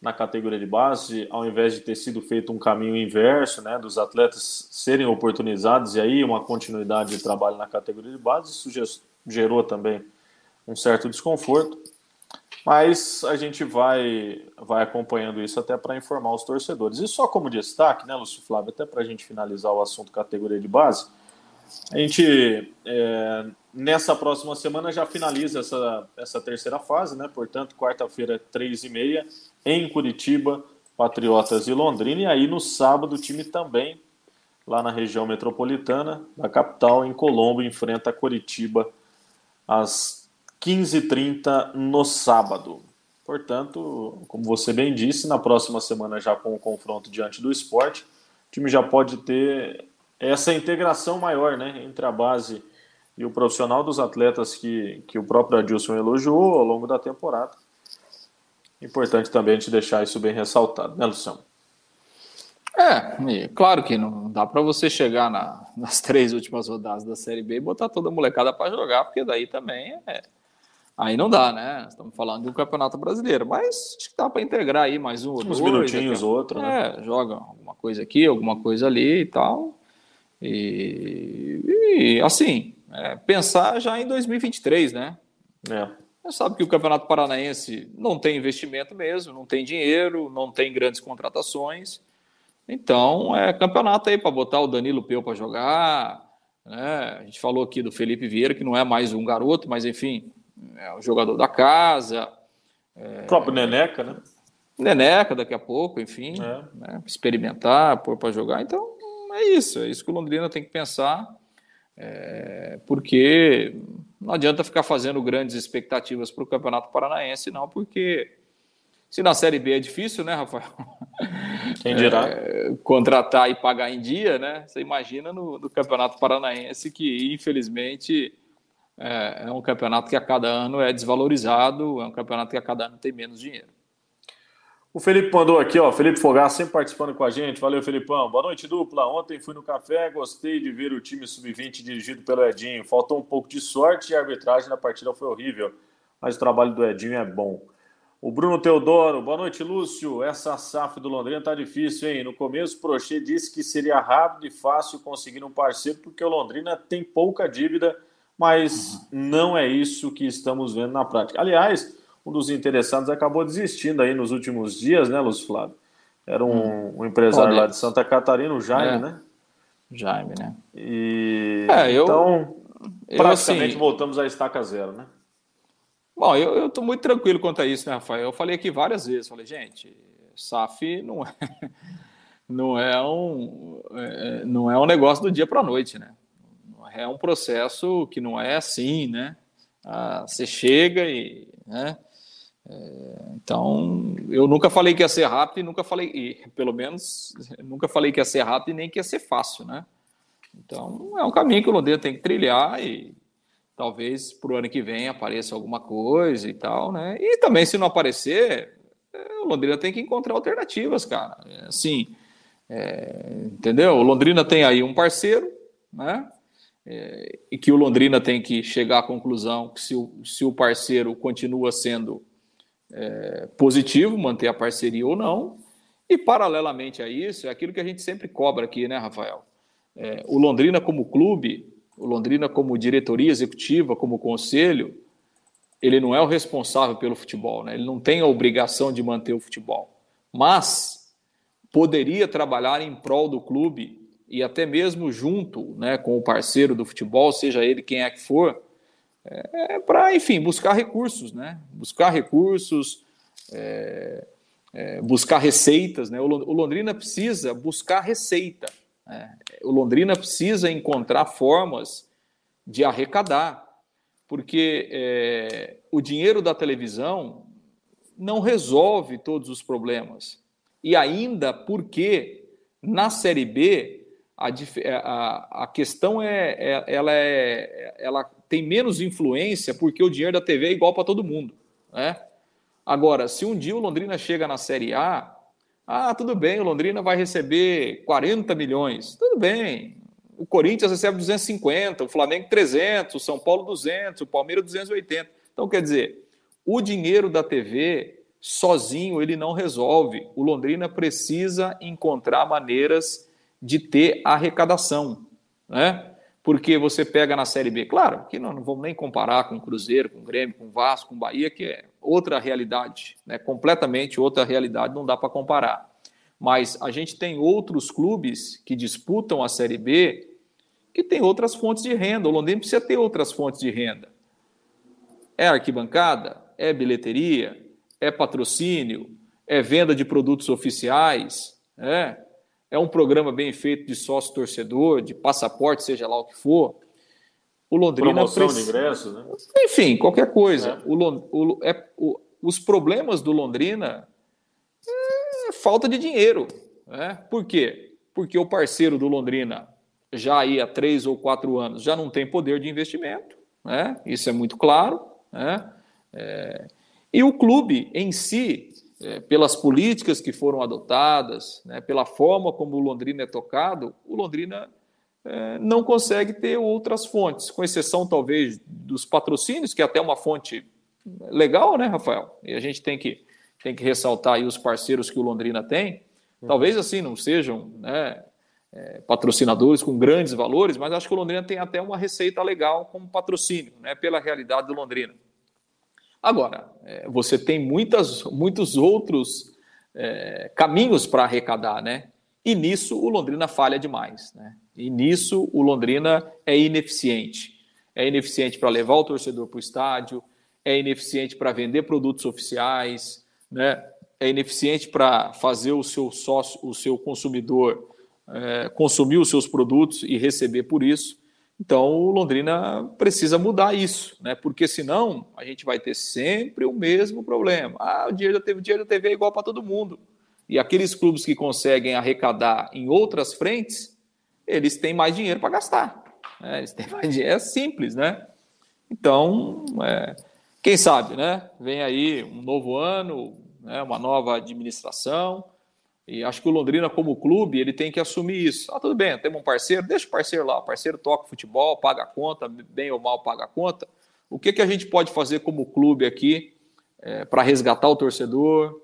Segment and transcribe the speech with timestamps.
[0.00, 3.98] na categoria de base, ao invés de ter sido feito um caminho inverso, né, dos
[3.98, 9.62] atletas serem oportunizados e aí uma continuidade de trabalho na categoria de base, isso gerou
[9.62, 10.02] também
[10.66, 11.78] um certo desconforto.
[12.64, 16.98] Mas a gente vai, vai acompanhando isso até para informar os torcedores.
[16.98, 20.60] E só como destaque, né, Lúcio Flávio, até para a gente finalizar o assunto categoria
[20.60, 21.06] de base,
[21.92, 27.28] a gente, é, nessa próxima semana, já finaliza essa, essa terceira fase, né?
[27.32, 29.24] Portanto, quarta-feira, três e meia,
[29.64, 30.64] em Curitiba,
[30.96, 32.22] Patriotas e Londrina.
[32.22, 34.00] E aí, no sábado, o time também,
[34.66, 38.88] lá na região metropolitana da capital, em Colombo, enfrenta Curitiba
[39.66, 40.19] às
[40.60, 42.82] 15h30 no sábado.
[43.24, 48.02] Portanto, como você bem disse, na próxima semana, já com o confronto diante do esporte,
[48.02, 49.86] o time já pode ter
[50.18, 52.62] essa integração maior né, entre a base
[53.16, 57.52] e o profissional dos atletas que, que o próprio Adilson elogiou ao longo da temporada.
[58.82, 61.40] Importante também a gente deixar isso bem ressaltado, né, Luciano?
[62.76, 67.42] É, claro que não dá para você chegar na, nas três últimas rodadas da Série
[67.42, 70.22] B e botar toda a molecada para jogar, porque daí também é.
[71.00, 71.86] Aí não dá, né?
[71.88, 75.30] Estamos falando de um campeonato brasileiro, mas acho que dá para integrar aí mais um
[75.30, 75.60] ou Uns dois.
[75.60, 76.94] minutinhos, outro, né?
[76.98, 79.78] É, joga alguma coisa aqui, alguma coisa ali e tal.
[80.42, 85.16] E, e assim, é, pensar já em 2023, né?
[85.70, 85.88] É.
[86.22, 90.70] Você sabe que o Campeonato Paranaense não tem investimento mesmo, não tem dinheiro, não tem
[90.70, 91.98] grandes contratações.
[92.68, 96.28] Então, é campeonato aí para botar o Danilo Peu para jogar.
[96.62, 97.16] Né?
[97.20, 100.30] A gente falou aqui do Felipe Vieira, que não é mais um garoto, mas enfim,
[100.76, 102.28] é o jogador da casa.
[102.96, 103.22] É...
[103.22, 104.16] O próprio Neneca, né?
[104.78, 106.64] Neneca daqui a pouco, enfim, é.
[106.74, 107.02] né?
[107.06, 108.62] experimentar, pôr para jogar.
[108.62, 108.96] Então,
[109.32, 111.28] é isso, é isso que o Londrina tem que pensar,
[111.96, 113.76] é, porque
[114.20, 118.38] não adianta ficar fazendo grandes expectativas para o Campeonato Paranaense, não, porque
[119.08, 120.62] se na Série B é difícil, né, Rafael?
[121.82, 122.28] Quem dirá?
[122.28, 124.64] É, contratar e pagar em dia, né?
[124.66, 128.32] Você imagina no, no Campeonato Paranaense que, infelizmente,
[129.00, 132.62] é, é um campeonato que a cada ano é desvalorizado, é um campeonato que a
[132.62, 133.68] cada ano tem menos dinheiro.
[134.92, 135.90] O Felipe mandou aqui, ó.
[135.90, 137.60] Felipe Fogar sempre participando com a gente.
[137.60, 138.28] Valeu, Felipão.
[138.28, 139.06] Boa noite, dupla.
[139.06, 142.84] Ontem fui no café, gostei de ver o time sub-20 dirigido pelo Edinho.
[142.84, 145.72] Faltou um pouco de sorte e a arbitragem na partida foi horrível.
[146.20, 147.62] Mas o trabalho do Edinho é bom.
[148.20, 150.22] O Bruno Teodoro, boa noite, Lúcio.
[150.22, 152.22] Essa SAF do Londrina tá difícil, hein?
[152.22, 156.28] No começo, o Prochê disse que seria rápido e fácil conseguir um parceiro, porque o
[156.28, 157.96] Londrina tem pouca dívida,
[158.40, 161.38] mas não é isso que estamos vendo na prática.
[161.38, 165.76] Aliás, um dos interessados acabou desistindo aí nos últimos dias, né, Lúcio Flávio?
[166.26, 166.94] Era um, hum.
[167.00, 168.98] um empresário lá de Santa Catarina, o Jaime, é.
[168.98, 169.20] né?
[169.92, 170.56] Jaime, né?
[170.74, 172.56] E é, eu, então,
[173.06, 175.04] eu, praticamente assim, voltamos à estaca zero, né?
[176.16, 178.22] Bom, eu estou muito tranquilo quanto a isso, né, Rafael?
[178.22, 179.94] Eu falei aqui várias vezes, falei, gente,
[180.34, 181.34] SAF não é,
[182.48, 186.14] não é um, é, não é um negócio do dia para a noite, né?
[186.92, 189.36] É um processo que não é assim, né?
[189.84, 191.96] Ah, você chega e, né?
[192.68, 197.32] É, então, eu nunca falei que ia ser rápido e nunca falei, e, pelo menos,
[197.58, 199.84] nunca falei que ia ser rápido e nem que ia ser fácil, né?
[200.56, 203.14] Então, é um caminho que o Londrina tem que trilhar e
[203.76, 207.16] talvez para o ano que vem apareça alguma coisa e tal, né?
[207.18, 208.78] E também, se não aparecer,
[209.12, 211.38] é, o Londrina tem que encontrar alternativas, cara.
[211.46, 212.14] É, assim,
[212.68, 213.96] é, entendeu?
[213.96, 215.50] O Londrina tem aí um parceiro,
[215.92, 216.28] né?
[216.86, 220.52] É, e que o Londrina tem que chegar à conclusão que se o, se o
[220.52, 222.22] parceiro continua sendo
[222.92, 225.58] é, positivo, manter a parceria ou não.
[226.08, 229.44] E, paralelamente a isso, é aquilo que a gente sempre cobra aqui, né, Rafael?
[229.96, 234.94] É, o Londrina, como clube, o Londrina, como diretoria executiva, como conselho,
[235.80, 237.74] ele não é o responsável pelo futebol, né?
[237.74, 239.90] ele não tem a obrigação de manter o futebol.
[240.32, 241.14] Mas
[241.72, 243.99] poderia trabalhar em prol do clube
[244.30, 248.20] e até mesmo junto né, com o parceiro do futebol, seja ele quem é que
[248.20, 248.62] for,
[249.24, 251.60] é, para, enfim, buscar recursos, né?
[251.72, 253.04] Buscar recursos,
[253.52, 254.26] é,
[254.72, 256.20] é, buscar receitas, né?
[256.20, 258.72] O Londrina precisa buscar receita.
[259.06, 259.36] Né?
[259.62, 262.08] O Londrina precisa encontrar formas
[262.66, 263.66] de arrecadar,
[264.28, 267.46] porque é, o dinheiro da televisão
[268.16, 270.40] não resolve todos os problemas.
[270.82, 272.48] E ainda porque
[272.82, 273.99] na Série B
[274.40, 274.48] a,
[274.96, 280.44] a, a questão é, é, ela é ela tem menos influência porque o dinheiro da
[280.44, 281.54] TV é igual para todo mundo.
[281.92, 282.16] Né?
[282.84, 285.36] Agora, se um dia o Londrina chega na Série A,
[285.86, 289.14] ah, tudo bem, o Londrina vai receber 40 milhões.
[289.16, 289.96] Tudo bem.
[290.38, 295.28] O Corinthians recebe 250, o Flamengo 300, o São Paulo 200, o Palmeiras 280.
[295.52, 296.26] Então, quer dizer,
[296.64, 300.26] o dinheiro da TV sozinho ele não resolve.
[300.34, 303.29] O Londrina precisa encontrar maneiras
[303.60, 305.26] de ter arrecadação,
[305.68, 306.06] né?
[306.42, 309.60] Porque você pega na Série B, claro, que não, não vamos nem comparar com o
[309.60, 313.38] Cruzeiro, com o Grêmio, com o Vasco, com o Bahia, que é outra realidade, né?
[313.38, 315.90] completamente outra realidade, não dá para comparar.
[316.38, 320.30] Mas a gente tem outros clubes que disputam a Série B
[320.92, 322.28] que tem outras fontes de renda.
[322.28, 324.08] O Londrina precisa ter outras fontes de renda.
[325.36, 327.64] É arquibancada, é bilheteria,
[328.00, 329.10] é patrocínio,
[329.46, 332.16] é venda de produtos oficiais, é,
[332.70, 336.76] é um programa bem feito de sócio torcedor, de passaporte, seja lá o que for.
[337.68, 338.72] O Londrina Promoção precisa...
[338.72, 339.24] de ingressos, né?
[339.58, 340.70] Enfim, qualquer coisa.
[340.70, 340.82] É.
[340.84, 340.96] O,
[341.30, 344.08] o, é, o, os problemas do Londrina
[345.48, 346.48] é falta de dinheiro.
[346.86, 347.14] Né?
[347.30, 347.94] Por quê?
[348.14, 349.68] Porque o parceiro do Londrina
[350.12, 354.00] já aí há três ou quatro anos já não tem poder de investimento, né?
[354.04, 355.00] isso é muito claro.
[355.32, 355.72] Né?
[356.12, 356.66] É...
[357.12, 358.70] E o clube em si,
[359.02, 364.14] é, pelas políticas que foram adotadas, né, pela forma como o Londrina é tocado, o
[364.14, 364.68] Londrina
[365.24, 370.16] é, não consegue ter outras fontes, com exceção talvez dos patrocínios, que é até uma
[370.16, 370.66] fonte
[371.30, 372.38] legal, né, Rafael?
[372.42, 373.24] E a gente tem que,
[373.62, 376.02] tem que ressaltar aí os parceiros que o Londrina tem.
[376.46, 378.22] Talvez assim não sejam né,
[378.72, 382.86] é, patrocinadores com grandes valores, mas acho que o Londrina tem até uma receita legal
[382.86, 385.14] como patrocínio, né, pela realidade do Londrina.
[386.22, 389.56] Agora, é, você tem muitas, muitos outros
[389.94, 392.08] é, caminhos para arrecadar, né?
[392.44, 394.56] E nisso o Londrina falha demais, né?
[394.76, 397.58] E nisso o Londrina é ineficiente.
[397.94, 400.22] É ineficiente para levar o torcedor para o estádio,
[400.64, 403.82] é ineficiente para vender produtos oficiais, né?
[404.18, 407.90] É ineficiente para fazer o seu sócio, o seu consumidor
[408.28, 411.19] é, consumir os seus produtos e receber por isso.
[411.60, 414.34] Então, o Londrina precisa mudar isso, né?
[414.34, 417.76] Porque senão a gente vai ter sempre o mesmo problema.
[417.78, 420.00] Ah, o dinheiro da TV, dinheiro da TV é igual para todo mundo.
[420.48, 423.94] E aqueles clubes que conseguem arrecadar em outras frentes,
[424.46, 426.02] eles têm mais dinheiro para gastar.
[426.40, 426.58] Né?
[426.58, 428.26] Eles têm mais dinheiro, é simples, né?
[428.90, 430.16] Então, é,
[430.62, 431.50] quem sabe, né?
[431.60, 433.82] Vem aí um novo ano, né?
[433.82, 435.44] uma nova administração
[436.10, 438.74] e acho que o Londrina, como clube, ele tem que assumir isso.
[438.74, 440.58] Ah, tudo bem, temos um parceiro, deixa o parceiro lá.
[440.58, 443.86] O parceiro toca futebol, paga a conta, bem ou mal paga a conta.
[444.28, 446.52] O que, que a gente pode fazer como clube aqui
[447.00, 448.80] é, para resgatar o torcedor,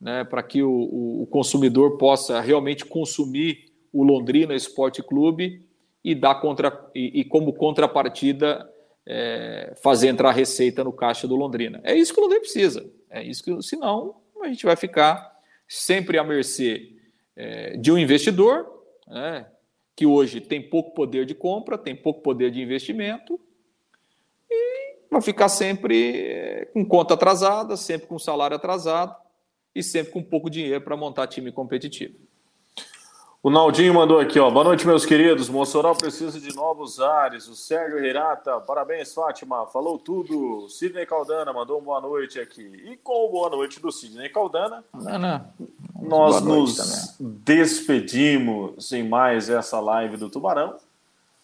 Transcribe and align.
né, 0.00 0.24
para 0.24 0.42
que 0.42 0.62
o, 0.62 0.70
o, 0.70 1.22
o, 1.22 1.26
consumidor 1.26 1.98
possa 1.98 2.40
realmente 2.40 2.86
consumir 2.86 3.70
o 3.92 4.02
Londrina 4.02 4.54
Esporte 4.54 5.02
Clube 5.02 5.66
e 6.02 6.14
dar 6.14 6.36
contra 6.36 6.90
e, 6.94 7.20
e 7.20 7.24
como 7.24 7.52
contrapartida 7.52 8.68
é, 9.06 9.74
fazer 9.82 10.08
entrar 10.08 10.32
receita 10.32 10.82
no 10.82 10.92
caixa 10.92 11.28
do 11.28 11.36
Londrina. 11.36 11.80
É 11.84 11.94
isso 11.94 12.14
que 12.14 12.18
o 12.18 12.22
Londrina 12.22 12.42
precisa. 12.42 12.90
É 13.10 13.22
isso 13.22 13.44
que, 13.44 13.62
senão 13.62 14.16
a 14.42 14.48
gente 14.48 14.64
vai 14.64 14.74
ficar 14.74 15.31
sempre 15.72 16.18
à 16.18 16.24
mercê 16.24 16.92
é, 17.34 17.78
de 17.78 17.90
um 17.90 17.96
investidor, 17.96 18.84
né, 19.06 19.46
que 19.96 20.04
hoje 20.04 20.38
tem 20.38 20.60
pouco 20.60 20.92
poder 20.92 21.24
de 21.24 21.34
compra, 21.34 21.78
tem 21.78 21.96
pouco 21.96 22.20
poder 22.20 22.50
de 22.50 22.60
investimento, 22.60 23.40
e 24.50 24.96
vai 25.10 25.22
ficar 25.22 25.48
sempre 25.48 26.26
é, 26.26 26.64
com 26.66 26.84
conta 26.84 27.14
atrasada, 27.14 27.74
sempre 27.78 28.06
com 28.06 28.18
salário 28.18 28.54
atrasado 28.54 29.16
e 29.74 29.82
sempre 29.82 30.12
com 30.12 30.22
pouco 30.22 30.50
dinheiro 30.50 30.82
para 30.82 30.94
montar 30.94 31.26
time 31.26 31.50
competitivo. 31.50 32.16
O 33.44 33.50
Naldinho 33.50 33.92
mandou 33.92 34.20
aqui, 34.20 34.38
ó. 34.38 34.48
Boa 34.48 34.62
noite, 34.62 34.86
meus 34.86 35.04
queridos. 35.04 35.48
Mossoró 35.48 35.96
precisa 35.96 36.38
de 36.38 36.54
novos 36.54 37.00
ares. 37.00 37.48
O 37.48 37.56
Sérgio 37.56 37.98
Hirata, 37.98 38.60
parabéns, 38.60 39.12
Fátima. 39.12 39.66
Falou 39.66 39.98
tudo. 39.98 40.68
Sidney 40.68 41.04
Caldana 41.04 41.52
mandou 41.52 41.78
uma 41.78 41.84
boa 41.84 42.00
noite 42.00 42.38
aqui. 42.38 42.62
E 42.62 42.96
com 42.98 43.28
boa 43.32 43.50
noite 43.50 43.80
do 43.80 43.90
Sidney 43.90 44.28
Caldana, 44.28 44.84
não, 44.94 45.18
não. 45.18 45.50
nós 46.00 46.40
nos 46.40 47.16
também. 47.18 47.40
despedimos 47.44 48.92
em 48.92 49.08
mais 49.08 49.50
essa 49.50 49.80
live 49.80 50.16
do 50.16 50.30
Tubarão. 50.30 50.76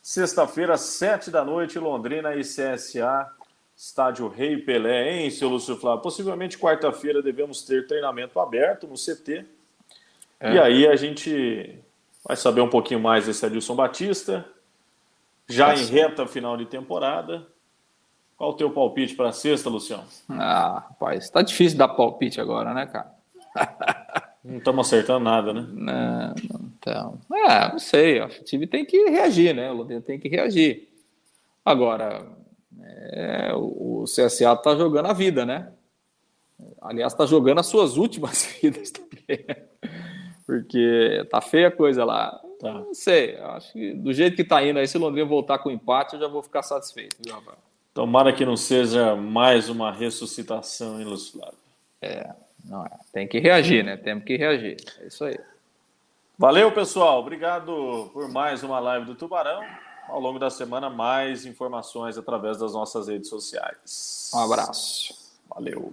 Sexta-feira, 0.00 0.76
sete 0.76 1.32
da 1.32 1.44
noite, 1.44 1.80
Londrina 1.80 2.36
e 2.36 2.42
CSA, 2.42 3.28
estádio 3.76 4.28
Rei 4.28 4.56
Pelé, 4.56 5.14
hein, 5.14 5.30
seu 5.32 5.48
Lúcio 5.48 5.74
Flávio? 5.74 6.00
Possivelmente 6.00 6.56
quarta-feira 6.56 7.20
devemos 7.20 7.62
ter 7.62 7.88
treinamento 7.88 8.38
aberto 8.38 8.86
no 8.86 8.94
CT. 8.94 9.44
É. 10.38 10.54
E 10.54 10.60
aí 10.60 10.86
a 10.86 10.94
gente 10.94 11.82
vai 12.28 12.36
saber 12.36 12.60
um 12.60 12.68
pouquinho 12.68 13.00
mais 13.00 13.24
desse 13.24 13.44
Adilson 13.46 13.74
Batista. 13.74 14.44
Já 15.48 15.70
Nossa. 15.70 15.82
em 15.82 15.86
reta 15.86 16.26
final 16.26 16.58
de 16.58 16.66
temporada. 16.66 17.46
Qual 18.36 18.50
o 18.50 18.54
teu 18.54 18.70
palpite 18.70 19.14
para 19.14 19.32
sexta, 19.32 19.70
Luciano? 19.70 20.04
Ah, 20.28 20.84
rapaz, 20.90 21.30
tá 21.30 21.40
difícil 21.40 21.78
dar 21.78 21.88
palpite 21.88 22.40
agora, 22.40 22.74
né, 22.74 22.86
cara? 22.86 23.12
Não 24.44 24.58
estamos 24.58 24.86
acertando 24.86 25.24
nada, 25.24 25.52
né? 25.52 25.66
Não, 25.72 26.34
não 26.48 26.70
então. 26.78 27.18
É, 27.34 27.70
não 27.70 27.78
sei. 27.78 28.22
O 28.22 28.28
time 28.28 28.66
tem 28.66 28.82
que 28.84 29.10
reagir, 29.10 29.54
né? 29.54 29.70
O 29.70 29.74
Londrina 29.74 30.00
tem 30.00 30.18
que 30.18 30.28
reagir. 30.28 30.88
Agora, 31.62 32.24
é, 32.80 33.52
o 33.54 34.04
CSA 34.04 34.56
tá 34.56 34.74
jogando 34.74 35.06
a 35.06 35.12
vida, 35.12 35.44
né? 35.44 35.70
Aliás, 36.80 37.12
está 37.12 37.26
jogando 37.26 37.58
as 37.58 37.66
suas 37.66 37.98
últimas 37.98 38.46
vidas 38.62 38.90
também. 38.90 39.44
Porque 40.48 41.26
tá 41.30 41.42
feia 41.42 41.68
a 41.68 41.70
coisa 41.70 42.06
lá. 42.06 42.40
Tá. 42.58 42.72
Não 42.72 42.94
sei, 42.94 43.36
acho 43.36 43.70
que 43.74 43.92
do 43.92 44.14
jeito 44.14 44.34
que 44.34 44.42
tá 44.42 44.64
indo 44.64 44.78
aí, 44.78 44.88
se 44.88 44.96
o 44.96 45.00
Londrina 45.00 45.28
voltar 45.28 45.58
com 45.58 45.70
empate, 45.70 46.14
eu 46.14 46.20
já 46.20 46.26
vou 46.26 46.42
ficar 46.42 46.62
satisfeito, 46.62 47.18
viu? 47.22 47.36
Tomara 47.92 48.32
que 48.32 48.46
não 48.46 48.56
seja 48.56 49.14
mais 49.14 49.68
uma 49.68 49.92
ressuscitação, 49.92 50.98
hein, 50.98 51.04
Lúcio 51.04 51.38
É, 52.00 52.34
não 52.64 52.82
é. 52.86 52.90
Tem 53.12 53.28
que 53.28 53.38
reagir, 53.38 53.84
né? 53.84 53.98
Temos 53.98 54.24
que 54.24 54.38
reagir. 54.38 54.78
É 55.00 55.08
isso 55.08 55.22
aí. 55.22 55.38
Valeu, 56.38 56.72
pessoal. 56.72 57.20
Obrigado 57.20 58.08
por 58.14 58.26
mais 58.32 58.62
uma 58.62 58.80
live 58.80 59.04
do 59.04 59.14
Tubarão. 59.14 59.62
Ao 60.08 60.18
longo 60.18 60.38
da 60.38 60.48
semana, 60.48 60.88
mais 60.88 61.44
informações 61.44 62.16
através 62.16 62.56
das 62.56 62.72
nossas 62.72 63.06
redes 63.06 63.28
sociais. 63.28 64.30
Um 64.34 64.38
abraço. 64.40 65.14
Valeu. 65.46 65.92